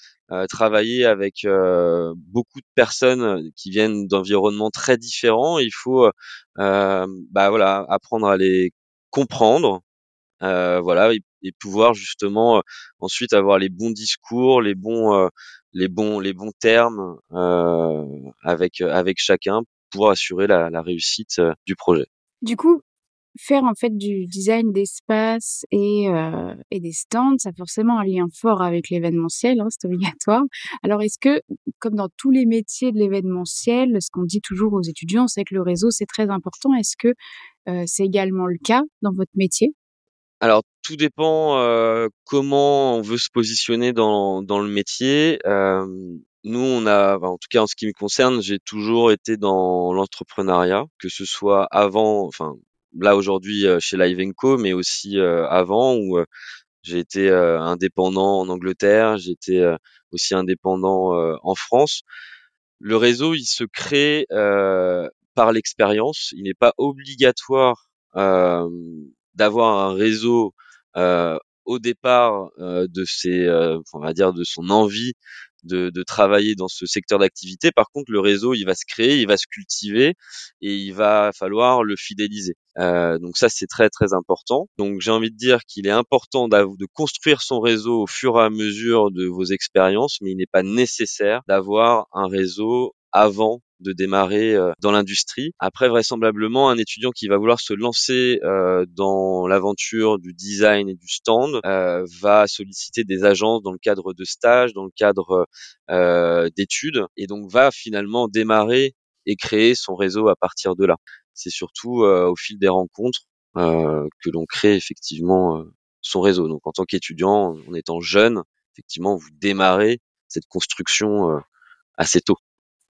travailler 0.49 1.05
avec 1.05 1.47
beaucoup 2.15 2.61
de 2.61 2.67
personnes 2.75 3.51
qui 3.57 3.71
viennent 3.71 4.07
d'environnements 4.09 4.71
très 4.71 4.97
différents. 4.97 5.59
Il 5.59 5.73
faut 5.73 6.11
bah 6.57 7.51
voilà 7.51 7.85
apprendre 7.89 8.27
à 8.29 8.37
les 8.37 8.73
comprendre, 9.11 9.83
voilà 10.81 11.13
et, 11.15 11.53
pouvoir 11.61 11.95
justement 11.95 12.63
ensuite 13.01 13.33
avoir 13.35 13.59
les 13.59 13.69
bons 13.69 13.91
discours, 13.91 14.63
les 14.63 14.75
bons 14.75 15.29
les 15.73 15.89
bons 15.89 16.19
les 16.21 16.33
bons 16.33 16.53
termes 16.59 17.19
avec 18.43 18.81
avec 18.81 19.19
chacun 19.19 19.63
pour 19.91 20.11
assurer 20.11 20.47
la, 20.47 20.83
réussite 20.83 21.41
du 21.67 21.77
projet. 21.77 22.07
Du 22.43 22.57
coup, 22.57 22.83
faire 23.39 23.65
en 23.65 23.75
fait 23.75 23.97
du 23.97 24.27
design 24.27 24.73
d'espace 24.73 25.65
et, 25.71 26.09
euh, 26.09 26.55
et 26.71 26.81
des 26.81 26.93
stands, 26.93 27.37
ça 27.39 27.51
a 27.51 27.53
forcément 27.53 27.99
un 27.99 28.05
lien 28.05 28.27
fort 28.33 28.63
avec 28.63 28.91
l'événementiel, 28.91 29.61
hein, 29.61 29.67
c'est 29.71 29.87
obligatoire. 29.87 30.43
Alors 30.83 31.03
est-ce 31.03 31.19
que, 31.21 31.41
comme 31.79 31.95
dans 31.95 32.09
tous 32.17 32.31
les 32.31 32.47
métiers 32.47 32.93
de 32.93 32.99
l'événementiel, 32.99 33.97
ce 34.01 34.09
qu'on 34.13 34.25
dit 34.25 34.41
toujours 34.41 34.75
aux 34.75 34.83
étudiants, 34.83 35.27
c'est 35.27 35.45
que 35.45 35.55
le 35.55 35.63
réseau 35.63 35.91
c'est 35.91 36.07
très 36.07 36.31
important. 36.31 36.75
Est-ce 36.75 36.97
que 36.99 37.15
euh, 37.69 37.85
c'est 37.87 38.05
également 38.05 38.47
le 38.47 38.59
cas 38.63 38.83
dans 39.03 39.13
votre 39.13 39.33
métier? 39.35 39.75
Alors 40.41 40.63
tout 40.83 40.97
dépend 40.97 41.59
euh, 41.59 42.09
comment 42.25 42.97
on 42.97 43.03
veut 43.03 43.19
se 43.19 43.31
positionner 43.31 43.93
dans, 43.93 44.43
dans 44.43 44.61
le 44.61 44.69
métier. 44.69 45.39
Euh, 45.47 45.87
nous, 46.45 46.61
on 46.61 46.87
a, 46.87 47.19
en 47.19 47.39
tout 47.39 47.49
cas 47.51 47.63
en 47.63 47.67
ce 47.67 47.75
qui 47.75 47.87
me 47.87 47.93
concerne, 47.93 48.43
j'ai 48.43 48.59
toujours 48.59 49.11
été 49.11 49.37
dans 49.39 49.95
l'entrepreneuriat, 49.95 50.85
que 50.99 51.09
ce 51.09 51.25
soit 51.25 51.67
avant, 51.71 52.27
enfin 52.27 52.55
là 53.01 53.17
aujourd'hui 53.17 53.65
chez 53.81 53.97
Live 53.97 54.33
Co, 54.37 54.59
mais 54.59 54.75
aussi 54.75 55.19
euh, 55.19 55.49
avant 55.49 55.95
où 55.95 56.19
euh, 56.19 56.27
j'ai 56.83 56.99
été 56.99 57.31
indépendant 57.31 58.41
en 58.41 58.49
Angleterre, 58.51 59.17
j'ai 59.17 59.31
été 59.31 59.75
aussi 60.13 60.35
indépendant 60.35 61.15
en 61.43 61.55
France. 61.55 62.03
Le 62.79 62.99
réseau, 62.99 63.33
il 63.33 63.47
se 63.47 63.65
crée 63.65 64.27
par 65.35 65.53
l'expérience. 65.53 66.35
Il 66.37 66.43
n'est 66.43 66.53
pas 66.53 66.75
obligatoire 66.77 67.87
d'avoir 69.35 69.91
un 69.91 69.95
réseau 69.95 70.55
au 71.65 71.79
départ 71.79 72.51
de 72.59 73.05
ses, 73.05 73.49
on 73.93 74.01
va 74.01 74.13
dire, 74.13 74.33
de 74.33 74.45
son 74.45 74.71
envie 74.71 75.15
de, 75.65 75.91
de 75.91 76.03
travailler 76.03 76.55
dans 76.55 76.69
ce 76.69 76.87
secteur 76.87 77.19
d'activité. 77.19 77.73
Par 77.73 77.91
contre, 77.91 78.13
le 78.13 78.21
réseau, 78.21 78.55
il 78.55 78.65
va 78.65 78.75
se 78.75 78.85
créer, 78.87 79.21
il 79.21 79.27
va 79.27 79.37
se 79.37 79.47
cultiver 79.51 80.15
et 80.61 80.77
il 80.77 80.93
va 80.93 81.31
falloir 81.35 81.83
le 81.83 81.97
fidéliser. 81.97 82.55
Euh, 82.79 83.19
donc 83.19 83.37
ça, 83.37 83.49
c'est 83.49 83.67
très 83.67 83.91
très 83.91 84.13
important. 84.13 84.69
Donc 84.79 85.01
j'ai 85.01 85.11
envie 85.11 85.31
de 85.31 85.37
dire 85.37 85.61
qu'il 85.67 85.87
est 85.87 85.91
important 85.91 86.49
de 86.49 86.87
construire 86.93 87.43
son 87.43 87.61
réseau 87.61 88.03
au 88.03 88.07
fur 88.07 88.39
et 88.39 88.45
à 88.45 88.51
mesure 88.51 89.11
de 89.11 89.27
vos 89.27 89.45
expériences, 89.45 90.19
mais 90.21 90.33
il 90.33 90.37
n'est 90.37 90.47
pas 90.47 90.63
nécessaire 90.63 91.41
d'avoir 91.49 92.07
un 92.13 92.29
réseau 92.29 92.95
avant 93.13 93.61
de 93.85 93.93
démarrer 93.93 94.55
euh, 94.55 94.73
dans 94.81 94.91
l'industrie. 94.91 95.53
Après, 95.59 95.89
vraisemblablement, 95.89 96.71
un 96.71 96.79
étudiant 96.79 97.11
qui 97.11 97.29
va 97.29 97.37
vouloir 97.37 97.61
se 97.61 97.75
lancer 97.75 98.41
euh, 98.43 98.87
dans 98.89 99.47
l'aventure 99.47 100.19
du 100.19 100.33
design 100.33 100.89
et 100.89 100.95
du 100.95 101.09
stand 101.09 101.61
euh, 101.65 102.05
va 102.21 102.47
solliciter 102.49 103.05
des 103.05 103.25
agences 103.25 103.63
dans 103.63 103.73
le 103.73 103.79
cadre 103.79 104.15
de 104.15 104.25
stages, 104.25 104.73
dans 104.73 104.85
le 104.85 104.91
cadre 104.97 105.47
d'études, 106.57 107.05
et 107.17 107.27
donc 107.27 107.51
va 107.51 107.71
finalement 107.71 108.27
démarrer 108.27 108.95
et 109.27 109.37
créer 109.37 109.75
son 109.75 109.95
réseau 109.95 110.29
à 110.29 110.37
partir 110.37 110.75
de 110.75 110.87
là. 110.87 110.97
C'est 111.35 111.51
surtout 111.51 112.03
au 112.03 112.37
fil 112.37 112.59
des 112.59 112.69
rencontres 112.69 113.27
que 113.55 114.31
l'on 114.33 114.47
crée 114.47 114.75
effectivement 114.77 115.63
son 116.01 116.21
réseau. 116.21 116.49
Donc 116.49 116.67
en 116.67 116.73
tant 116.73 116.85
qu'étudiant, 116.85 117.57
en 117.69 117.75
étant 117.75 118.01
jeune, 118.01 118.43
effectivement, 118.73 119.17
vous 119.17 119.29
démarrez 119.41 120.01
cette 120.29 120.47
construction 120.47 121.41
assez 121.97 122.21
tôt. 122.21 122.39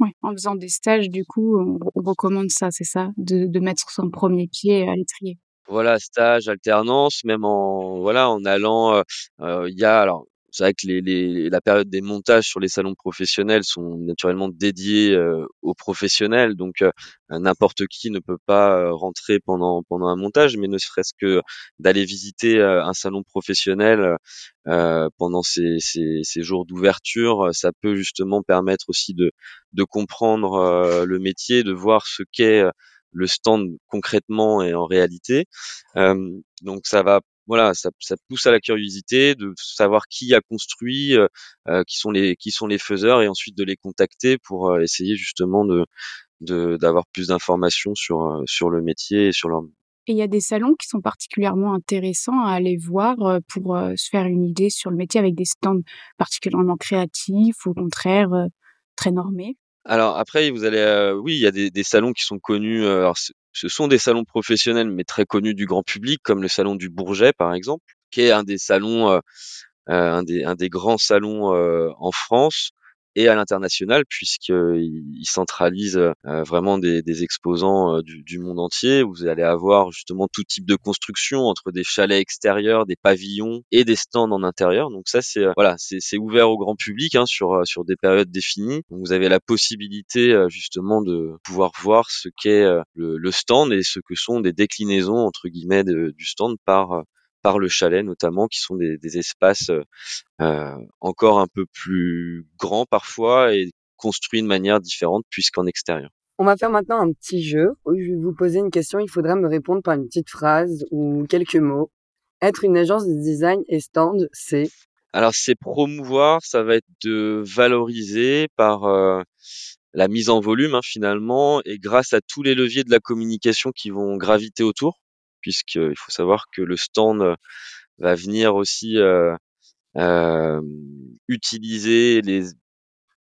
Oui, 0.01 0.11
en 0.23 0.33
faisant 0.33 0.57
des 0.57 0.69
stages, 0.69 1.09
du 1.09 1.25
coup, 1.25 1.59
on, 1.59 1.79
recommande 1.95 2.51
ça, 2.51 2.71
c'est 2.71 2.85
ça, 2.85 3.11
de, 3.17 3.61
mettre 3.61 3.91
son 3.91 4.11
premier 4.11 4.49
pied 4.49 4.89
à 4.89 4.95
l'étrier. 4.95 5.39
Voilà, 5.69 5.99
stage, 5.99 6.49
alternance, 6.49 7.23
même 7.25 7.45
en 7.45 8.01
voilà, 8.01 8.29
en 8.29 8.45
allant, 8.45 9.03
euh, 9.41 9.69
il 9.69 9.79
y 9.79 9.85
a 9.85 10.01
alors 10.01 10.27
c'est 10.55 10.65
vrai 10.65 10.75
que 10.75 10.87
les, 10.87 11.01
les, 11.01 11.51
la 11.51 11.61
période 11.61 11.89
des 11.91 12.01
montages 12.01 12.47
sur 12.47 12.61
les 12.61 12.69
salons 12.69 12.95
professionnels 12.95 13.65
sont 13.65 13.97
naturellement 13.99 14.49
dédiés 14.49 15.19
aux 15.63 15.75
professionnels, 15.75 16.55
donc 16.55 16.85
n'importe 17.31 17.87
qui 17.89 18.11
ne 18.11 18.21
peut 18.21 18.39
pas 18.47 18.91
rentrer 18.93 19.41
pendant 19.41 19.83
pendant 19.89 20.07
un 20.09 20.17
montage, 20.17 20.57
mais 20.57 20.69
ne 20.69 20.79
serait-ce 20.79 21.13
que 21.19 21.41
d'aller 21.81 22.05
visiter 22.05 22.61
un 22.63 22.93
salon 22.95 23.23
professionnel 23.25 24.17
pendant 25.19 25.43
ces, 25.43 25.77
ces, 25.81 26.21
ces 26.23 26.43
jours 26.43 26.67
d'ouverture, 26.67 27.51
ça 27.53 27.71
peut 27.83 27.97
justement 27.97 28.43
permettre 28.43 28.87
aussi 28.89 29.15
de 29.15 29.31
de 29.73 29.85
comprendre 29.85 31.05
le 31.05 31.19
métier, 31.19 31.63
de 31.65 31.73
voir 31.73 32.07
ce 32.07 32.23
qu'est 32.33 32.63
le 33.13 33.27
stand 33.27 33.77
concrètement 33.89 34.63
et 34.63 34.75
en 34.75 34.87
réalité. 34.87 35.47
donc 36.63 36.87
ça 36.87 37.03
va 37.03 37.21
voilà, 37.47 37.75
ça, 37.75 37.91
ça, 38.01 38.17
pousse 38.29 38.47
à 38.47 38.51
la 38.51 38.61
curiosité 38.61 39.35
de 39.35 39.53
savoir 39.57 40.07
qui 40.09 40.35
a 40.35 40.41
construit, 40.41 41.17
euh, 41.17 41.27
euh, 41.69 41.83
qui 41.87 41.99
sont 41.99 42.11
les 42.11 42.37
qui 42.37 42.51
sont 42.51 42.67
les 42.67 42.79
faiseurs, 42.79 43.23
et 43.23 43.29
ensuite 43.29 43.57
de 43.57 43.65
les 43.65 43.77
contacter 43.77 44.39
pour 44.39 44.71
euh, 44.71 44.81
essayer 44.81 45.17
justement 45.17 45.65
de 45.65 45.85
d'avoir 46.41 47.05
plus 47.13 47.29
d'informations 47.29 47.95
sur 47.95 48.43
sur 48.47 48.69
le 48.69 48.83
métier 48.83 49.29
et 49.29 49.33
sur 49.33 49.49
leur 49.49 49.63
et 50.07 50.13
il 50.13 50.19
y 50.19 50.23
a 50.23 50.27
des 50.27 50.41
salons 50.41 50.75
qui 50.75 50.87
sont 50.87 51.01
particulièrement 51.01 51.73
intéressants 51.73 52.45
à 52.45 52.51
aller 52.51 52.77
voir 52.77 53.17
pour 53.49 53.79
se 53.97 54.09
faire 54.11 54.27
une 54.27 54.45
idée 54.45 54.69
sur 54.69 54.91
le 54.91 54.97
métier 54.97 55.19
avec 55.19 55.35
des 55.35 55.47
stands 55.47 55.81
particulièrement 56.19 56.77
créatifs 56.77 57.65
ou 57.65 57.71
au 57.71 57.75
contraire 57.75 58.29
très 58.97 59.13
normés. 59.13 59.57
Alors 59.87 60.19
après, 60.19 60.51
vous 60.51 60.65
allez, 60.65 61.15
oui, 61.23 61.37
il 61.37 61.41
y 61.41 61.47
a 61.47 61.51
des, 61.51 61.71
des, 61.71 61.85
salons 61.85 62.13
qui 62.13 62.23
sont 62.23 62.39
connus. 62.39 62.85
alors 62.85 63.17
ce 63.55 63.69
sont 63.69 63.89
des 63.89 63.99
salons 63.99 64.25
professionnels, 64.25 64.91
mais 64.91 65.05
très 65.05 65.25
connus 65.25 65.55
du 65.55 65.65
grand 65.65 65.83
public, 65.83 66.21
comme 66.23 66.43
le 66.43 66.49
salon 66.49 66.75
du 66.75 66.91
Bourget, 66.91 67.33
par 67.33 67.55
exemple, 67.55 67.85
qui 68.11 68.23
est 68.23 68.33
un 68.33 68.43
des 68.43 68.59
salons, 68.59 69.11
euh, 69.11 69.21
euh, 69.89 70.23
un, 70.45 70.55
des, 70.55 70.69
grands 70.69 70.99
salons 70.99 71.55
euh, 71.55 71.91
en 71.99 72.11
France 72.11 72.71
et 73.17 73.29
à 73.29 73.35
l'international 73.35 74.05
puisqu'il 74.09 75.25
centralise 75.25 75.97
euh, 75.97 76.43
vraiment 76.43 76.79
des, 76.79 77.23
exposants 77.23 77.99
euh, 77.99 78.03
du, 78.03 78.39
monde 78.39 78.59
entier. 78.59 79.03
Vous 79.03 79.27
allez 79.27 79.43
avoir 79.43 79.93
justement 79.93 80.29
tout 80.33 80.43
type 80.43 80.67
de 80.67 80.75
construction 80.75 81.43
entre 81.43 81.71
des 81.71 81.85
chalets 81.85 82.21
extérieurs, 82.21 82.87
des 82.87 82.97
pavillons 82.97 83.63
et 83.71 83.85
des 83.85 83.97
stands 83.97 84.31
en 84.31 84.43
intérieur. 84.43 84.91
Donc 84.91 85.09
ça 85.09 85.23
c'est 85.23 85.45
euh, 85.45 85.53
voilà 85.57 85.77
c'est 85.79 86.19
ouvert 86.19 86.51
au 86.51 86.59
grand 86.59 86.77
public 86.77 87.15
hein, 87.15 87.27
sur 87.27 87.67
sur 87.67 87.85
des 87.85 87.97
périodes 87.97 88.31
définies. 88.31 88.83
Donc 88.91 89.01
vous 89.01 89.13
avez 89.13 89.29
la 89.29 89.41
possibilité 89.41 90.35
justement 90.49 91.03
de 91.03 91.37
pouvoir 91.45 91.73
voir 91.81 92.11
ce 92.11 92.29
qu'est 92.41 92.65
le, 92.95 93.31
stand 93.31 93.73
et 93.73 93.83
ce 93.83 94.01
que 94.01 94.15
sont 94.15 94.41
des 94.41 94.53
déclinaisons 94.53 95.17
entre 95.17 95.49
guillemets 95.49 95.85
du 95.85 96.25
stand 96.25 96.57
par 96.65 97.05
par 97.45 97.59
le 97.59 97.69
chalet 97.69 98.03
notamment, 98.03 98.49
qui 98.49 98.59
sont 98.59 98.75
des, 98.75 98.97
des 98.97 99.19
espaces 99.19 99.71
euh, 100.41 100.77
encore 101.01 101.39
un 101.39 101.47
peu 101.47 101.67
plus 101.73 102.47
grands 102.59 102.87
parfois 102.87 103.55
et 103.55 103.71
construits 103.97 104.43
de 104.43 104.47
manière 104.47 104.81
différente 104.81 105.25
puisqu'en 105.29 105.67
extérieur. 105.67 106.11
On 106.39 106.45
va 106.45 106.57
faire 106.57 106.71
maintenant 106.71 107.01
un 107.01 107.13
petit 107.13 107.45
jeu 107.45 107.75
où 107.85 107.95
je 107.95 108.13
vais 108.13 108.17
vous 108.17 108.35
poser 108.35 108.59
une 108.59 108.71
question. 108.71 108.99
Il 108.99 109.09
faudra 109.09 109.37
me 109.37 109.47
répondre 109.47 109.83
par 109.83 109.95
une 109.95 110.07
petite 110.07 110.31
phrase 110.31 110.85
ou 110.91 111.27
quelques 111.29 111.57
mots. 111.57 111.91
Être 112.41 112.65
une 112.65 112.79
agence 112.79 113.07
de 113.07 113.15
design 113.15 113.63
et 113.69 113.79
stand, 113.79 114.29
c'est? 114.33 114.69
Alors 115.13 115.35
c'est 115.35 115.55
promouvoir, 115.55 116.41
ça 116.43 116.63
va 116.63 116.77
être 116.77 116.89
de 117.05 117.43
valoriser 117.47 118.49
par 118.57 118.85
euh, 118.85 119.23
la 119.93 120.09
mise 120.09 120.29
en 120.31 120.41
volume 120.41 120.75
hein, 120.75 120.81
finalement 120.83 121.61
et 121.65 121.79
grâce 121.79 122.15
à 122.15 122.21
tous 122.21 122.43
les 122.43 122.55
leviers 122.55 122.85
de 122.85 122.91
la 122.91 123.01
communication 123.01 123.71
qui 123.71 123.91
vont 123.91 124.17
graviter 124.17 124.65
autour 124.65 124.99
puisqu'il 125.45 125.95
faut 125.95 126.11
savoir 126.11 126.47
que 126.51 126.63
le 126.63 126.75
stand 126.75 127.21
euh, 127.21 127.37
va 127.99 128.15
venir 128.15 128.55
aussi 128.55 128.97
euh, 128.97 129.37
euh, 129.99 130.63
utiliser 131.29 132.23
les, 132.23 132.45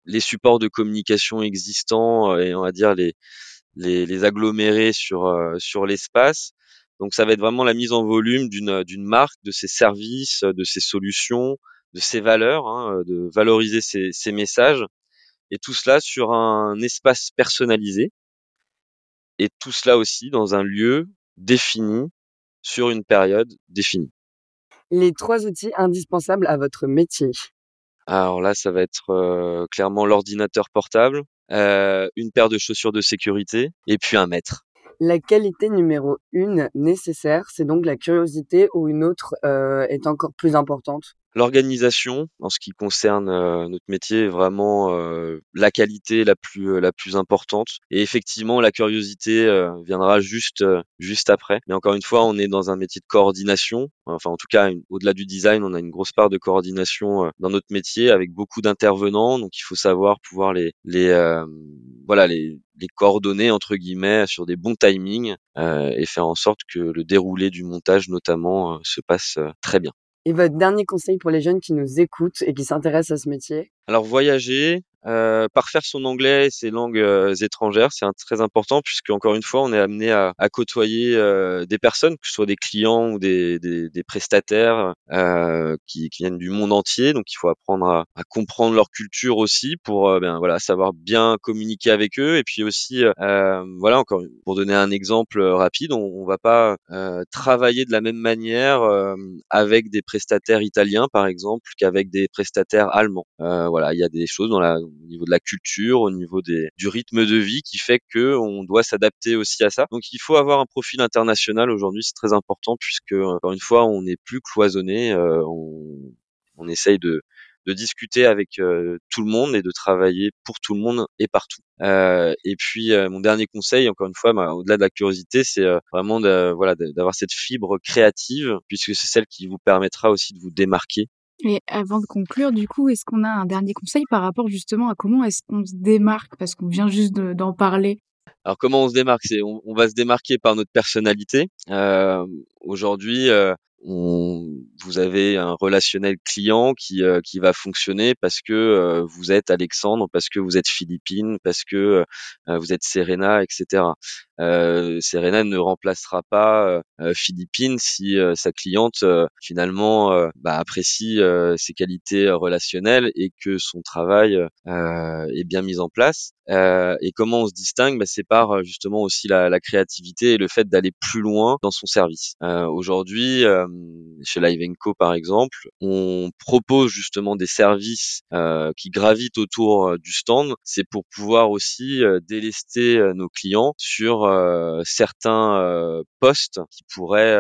les 0.04 0.21
supports 0.21 0.61
de 0.61 0.68
communication 0.68 1.42
existants 1.42 2.38
et 2.38 2.54
on 2.54 2.62
va 2.62 2.71
dire 2.71 2.94
les, 2.94 3.14
les, 3.75 4.06
les 4.06 4.23
agglomérer 4.23 4.92
sur, 4.92 5.26
sur 5.59 5.87
l'espace. 5.87 6.52
Donc 7.00 7.14
ça 7.14 7.25
va 7.25 7.33
être 7.33 7.40
vraiment 7.40 7.64
la 7.64 7.75
mise 7.75 7.90
en 7.90 8.04
volume 8.04 8.49
d'une, 8.49 8.85
d'une 8.85 9.04
marque, 9.04 9.40
de 9.42 9.50
ses 9.50 9.66
services, 9.66 10.44
de 10.44 10.62
ses 10.62 10.78
solutions, 10.78 11.56
de 11.94 12.00
ses 12.00 12.21
valeurs, 12.21 12.68
hein, 12.68 13.02
de 13.09 13.28
valoriser 13.35 13.80
ses, 13.80 14.11
ses 14.12 14.30
messages, 14.30 14.85
et 15.50 15.59
tout 15.59 15.75
cela 15.75 15.99
sur 16.00 16.30
un 16.30 16.80
espace 16.80 17.30
personnalisé, 17.35 18.12
et 19.40 19.49
tout 19.59 19.73
cela 19.73 19.99
aussi 19.99 20.30
dans 20.30 20.54
un 20.54 20.62
lieu 20.62 21.09
défini 21.36 22.08
sur 22.62 22.90
une 22.90 23.04
période 23.04 23.52
définie. 23.68 24.10
Les 24.90 25.12
trois 25.12 25.46
outils 25.46 25.72
indispensables 25.76 26.46
à 26.46 26.56
votre 26.56 26.86
métier. 26.86 27.30
Alors 28.06 28.40
là, 28.40 28.54
ça 28.54 28.70
va 28.70 28.82
être 28.82 29.10
euh, 29.10 29.66
clairement 29.70 30.04
l'ordinateur 30.06 30.68
portable, 30.70 31.22
euh, 31.50 32.08
une 32.16 32.30
paire 32.32 32.48
de 32.48 32.58
chaussures 32.58 32.92
de 32.92 33.00
sécurité 33.00 33.70
et 33.86 33.98
puis 33.98 34.16
un 34.16 34.26
mètre. 34.26 34.64
La 35.00 35.18
qualité 35.18 35.70
numéro 35.70 36.18
une 36.32 36.70
nécessaire, 36.74 37.46
c'est 37.50 37.64
donc 37.64 37.84
la 37.84 37.96
curiosité 37.96 38.68
ou 38.74 38.88
une 38.88 39.04
autre 39.04 39.34
euh, 39.44 39.86
est 39.88 40.06
encore 40.06 40.32
plus 40.36 40.54
importante? 40.54 41.16
L'organisation, 41.34 42.28
en 42.40 42.48
ce 42.48 42.58
qui 42.58 42.70
concerne 42.70 43.26
notre 43.26 43.84
métier, 43.88 44.24
est 44.24 44.28
vraiment 44.28 44.90
la 45.54 45.70
qualité 45.70 46.24
la 46.24 46.36
plus 46.36 46.80
la 46.80 46.92
plus 46.92 47.16
importante. 47.16 47.68
Et 47.90 48.02
effectivement, 48.02 48.60
la 48.60 48.70
curiosité 48.70 49.46
viendra 49.84 50.20
juste 50.20 50.64
juste 50.98 51.30
après. 51.30 51.60
Mais 51.66 51.74
encore 51.74 51.94
une 51.94 52.02
fois, 52.02 52.24
on 52.24 52.38
est 52.38 52.48
dans 52.48 52.70
un 52.70 52.76
métier 52.76 53.00
de 53.00 53.06
coordination. 53.06 53.88
Enfin, 54.06 54.30
en 54.30 54.36
tout 54.36 54.46
cas, 54.50 54.70
au-delà 54.90 55.12
du 55.12 55.26
design, 55.26 55.64
on 55.64 55.74
a 55.74 55.80
une 55.80 55.90
grosse 55.90 56.12
part 56.12 56.30
de 56.30 56.38
coordination 56.38 57.30
dans 57.38 57.50
notre 57.50 57.66
métier 57.70 58.10
avec 58.10 58.32
beaucoup 58.32 58.60
d'intervenants. 58.60 59.38
Donc, 59.38 59.56
il 59.58 59.62
faut 59.62 59.76
savoir 59.76 60.20
pouvoir 60.20 60.52
les 60.52 60.72
les 60.84 61.12
voilà 62.06 62.26
les 62.26 62.60
les 62.80 62.88
coordonner 62.88 63.50
entre 63.50 63.76
guillemets 63.76 64.26
sur 64.26 64.46
des 64.46 64.56
bons 64.56 64.74
timings 64.74 65.36
euh, 65.58 65.90
et 65.96 66.06
faire 66.06 66.26
en 66.26 66.34
sorte 66.34 66.60
que 66.68 66.78
le 66.78 67.04
déroulé 67.04 67.50
du 67.50 67.64
montage 67.64 68.08
notamment 68.08 68.74
euh, 68.74 68.78
se 68.82 69.00
passe 69.00 69.36
euh, 69.38 69.50
très 69.60 69.80
bien. 69.80 69.92
Et 70.26 70.35
votre 70.35 70.57
dernier 70.57 70.85
conseil 70.87 71.16
pour 71.19 71.31
les 71.31 71.40
jeunes 71.43 71.61
qui 71.61 71.73
nous 71.73 72.00
écoutent 72.00 72.43
et 72.43 72.52
qui 72.54 72.64
s'intéressent 72.64 73.21
à 73.21 73.23
ce 73.23 73.28
métier? 73.31 73.71
Alors 73.86 74.04
voyager, 74.04 74.82
euh, 75.06 75.48
parfaire 75.52 75.82
son 75.84 76.04
anglais 76.06 76.46
et 76.46 76.50
ses 76.50 76.70
langues 76.70 76.98
euh, 76.98 77.34
étrangères, 77.34 77.92
c'est 77.92 78.06
très 78.26 78.40
important 78.40 78.80
puisque 78.82 79.10
encore 79.10 79.34
une 79.34 79.42
fois, 79.42 79.62
on 79.62 79.72
est 79.72 79.78
amené 79.78 80.10
à, 80.10 80.32
à 80.38 80.48
côtoyer 80.48 81.14
euh, 81.14 81.66
des 81.66 81.78
personnes, 81.78 82.14
que 82.14 82.26
ce 82.26 82.32
soit 82.32 82.46
des 82.46 82.56
clients 82.56 83.10
ou 83.12 83.18
des, 83.18 83.58
des, 83.58 83.90
des 83.90 84.02
prestataires 84.02 84.94
euh, 85.12 85.76
qui, 85.86 86.08
qui, 86.08 86.22
viennent 86.22 86.38
du 86.38 86.48
monde 86.48 86.72
entier. 86.72 87.12
Donc, 87.12 87.30
il 87.30 87.36
faut 87.36 87.48
apprendre 87.48 87.86
à, 87.86 88.04
à 88.16 88.24
comprendre 88.24 88.74
leur 88.74 88.90
culture 88.90 89.36
aussi 89.36 89.76
pour 89.82 90.08
euh, 90.08 90.20
ben, 90.20 90.38
voilà 90.38 90.58
savoir 90.58 90.94
bien 90.94 91.36
communiquer 91.42 91.90
avec 91.90 92.18
eux. 92.18 92.38
Et 92.38 92.42
puis 92.44 92.62
aussi, 92.62 93.04
voilà 93.18 93.98
encore 93.98 94.22
pour 94.44 94.54
donner 94.54 94.74
un 94.74 94.90
exemple 94.90 95.42
rapide, 95.42 95.92
on, 95.92 95.98
on 95.98 96.24
va 96.24 96.38
pas 96.38 96.76
travailler 97.30 97.84
de 97.84 97.92
la 97.92 98.00
même 98.00 98.16
manière 98.16 98.82
avec 99.50 99.90
des 99.90 100.02
prestataires 100.02 100.62
italiens 100.62 101.08
par 101.12 101.26
exemple 101.26 101.70
qu'avec 101.78 102.10
des 102.10 102.28
prestataires 102.32 102.94
allemands. 102.94 103.26
Voilà, 103.75 103.93
il 103.93 103.99
y 103.99 104.04
a 104.04 104.09
des 104.09 104.26
choses 104.28 104.50
dans 104.50 104.61
la 104.61 104.76
au 104.78 105.07
niveau 105.09 105.25
de 105.25 105.31
la 105.33 105.40
culture, 105.40 106.00
au 106.00 106.11
niveau 106.12 106.43
des, 106.43 106.69
du 106.78 106.87
rythme 106.88 107.26
de 107.26 107.37
vie 107.37 107.62
qui 107.62 107.78
fait 107.78 108.00
que 108.12 108.37
on 108.37 108.62
doit 108.62 108.85
s'adapter 108.85 109.35
aussi 109.35 109.64
à 109.64 109.71
ça. 109.71 109.87
Donc 109.90 110.02
il 110.12 110.21
faut 110.21 110.37
avoir 110.37 110.61
un 110.61 110.66
profil 110.66 111.00
international 111.00 111.71
aujourd'hui, 111.71 112.04
c'est 112.04 112.14
très 112.14 112.33
important 112.33 112.76
puisque 112.78 113.14
encore 113.14 113.52
une 113.52 113.59
fois 113.61 113.85
on 113.87 114.02
n'est 114.02 114.16
plus 114.25 114.40
cloisonné, 114.40 115.12
euh, 115.12 115.43
on, 115.47 116.12
on 116.57 116.69
essaye 116.69 116.99
de 117.00 117.23
de 117.66 117.73
discuter 117.73 118.26
avec 118.26 118.59
euh, 118.59 118.99
tout 119.11 119.23
le 119.25 119.31
monde 119.31 119.54
et 119.57 119.62
de 119.62 119.71
travailler 119.71 120.31
pour 120.45 120.61
tout 120.61 120.75
le 120.75 120.81
monde 120.81 121.07
et 121.19 121.28
partout. 121.28 121.62
Euh, 121.83 122.35
et 122.45 122.57
puis 122.57 122.93
euh, 122.93 123.09
mon 123.09 123.21
dernier 123.21 123.47
conseil, 123.47 123.88
encore 123.88 124.07
une 124.07 124.14
fois, 124.14 124.33
bah, 124.33 124.52
au-delà 124.54 124.76
de 124.76 124.83
la 124.83 124.90
curiosité, 124.90 125.45
c'est 125.45 125.62
euh, 125.64 125.78
vraiment 125.93 126.21
de, 126.21 126.52
voilà 126.54 126.75
d'avoir 126.76 127.14
cette 127.14 127.33
fibre 127.33 127.78
créative 127.83 128.59
puisque 128.69 128.95
c'est 128.95 129.07
celle 129.07 129.26
qui 129.26 129.47
vous 129.47 129.59
permettra 129.59 130.11
aussi 130.11 130.35
de 130.35 130.40
vous 130.40 130.50
démarquer 130.50 131.09
et 131.44 131.60
avant 131.66 132.00
de 132.00 132.06
conclure, 132.06 132.52
du 132.52 132.66
coup, 132.68 132.88
est-ce 132.88 133.04
qu'on 133.04 133.24
a 133.24 133.28
un 133.28 133.46
dernier 133.46 133.72
conseil 133.72 134.04
par 134.10 134.22
rapport 134.22 134.48
justement 134.48 134.88
à 134.88 134.94
comment 134.94 135.24
est-ce 135.24 135.40
qu'on 135.48 135.64
se 135.64 135.74
démarque? 135.74 136.36
Parce 136.38 136.54
qu'on 136.54 136.68
vient 136.68 136.88
juste 136.88 137.14
d'en 137.14 137.52
parler. 137.52 138.00
Alors 138.44 138.58
comment 138.58 138.84
on 138.84 138.88
se 138.88 138.94
démarque? 138.94 139.22
C'est 139.24 139.42
on, 139.42 139.74
va 139.74 139.88
se 139.88 139.94
démarquer 139.94 140.38
par 140.38 140.54
notre 140.54 140.70
personnalité. 140.70 141.48
Euh, 141.70 142.26
Aujourd'hui, 142.60 143.30
euh, 143.30 143.54
vous 143.86 144.98
avez 144.98 145.36
un 145.36 145.54
relationnel 145.60 146.16
client 146.24 146.72
qui, 146.74 147.02
euh, 147.02 147.20
qui 147.22 147.38
va 147.38 147.52
fonctionner 147.52 148.14
parce 148.14 148.40
que 148.40 148.52
euh, 148.52 149.04
vous 149.04 149.30
êtes 149.30 149.50
Alexandre, 149.50 150.08
parce 150.10 150.28
que 150.28 150.40
vous 150.40 150.56
êtes 150.56 150.68
Philippine, 150.68 151.38
parce 151.44 151.64
que 151.64 152.04
euh, 152.48 152.58
vous 152.58 152.72
êtes 152.72 152.82
Serena, 152.82 153.42
etc. 153.42 153.82
Serena 154.38 155.44
ne 155.44 155.56
remplacera 155.56 156.22
pas 156.28 156.82
Philippine 157.14 157.78
si 157.78 158.16
sa 158.34 158.52
cliente 158.52 159.04
finalement 159.40 160.30
bah, 160.36 160.58
apprécie 160.58 161.20
ses 161.56 161.72
qualités 161.72 162.30
relationnelles 162.30 163.10
et 163.14 163.30
que 163.42 163.58
son 163.58 163.82
travail 163.82 164.38
est 164.66 165.44
bien 165.44 165.62
mis 165.62 165.78
en 165.78 165.88
place. 165.88 166.32
et 166.48 167.12
comment 167.14 167.42
on 167.42 167.46
se 167.46 167.54
distingue? 167.54 167.98
Bah, 167.98 168.06
C'est 168.06 168.24
par 168.24 168.62
justement 168.64 169.02
aussi 169.02 169.28
la, 169.28 169.49
la, 169.49 169.60
créativité 169.60 170.32
et 170.32 170.36
le 170.36 170.49
fait 170.49 170.68
d'aller 170.68 170.92
plus 171.00 171.20
loin 171.20 171.58
dans 171.62 171.70
son 171.70 171.86
service. 171.86 172.34
Aujourd'hui, 172.40 173.44
chez 174.23 174.40
Livenco 174.40 174.94
par 174.94 175.14
exemple, 175.14 175.68
on 175.80 176.30
propose 176.38 176.90
justement 176.90 177.36
des 177.36 177.47
services 177.47 178.23
euh, 178.32 178.73
qui 178.76 178.90
gravitent 178.90 179.38
autour 179.38 179.88
euh, 179.88 179.99
du 179.99 180.12
stand. 180.12 180.54
C'est 180.62 180.88
pour 180.88 181.04
pouvoir 181.14 181.50
aussi 181.50 182.02
euh, 182.02 182.20
délester 182.26 183.00
nos 183.14 183.28
clients 183.28 183.75
sur 183.76 184.24
certains 184.84 186.02
postes 186.21 186.60
qui 186.71 186.82
pourraient 186.95 187.39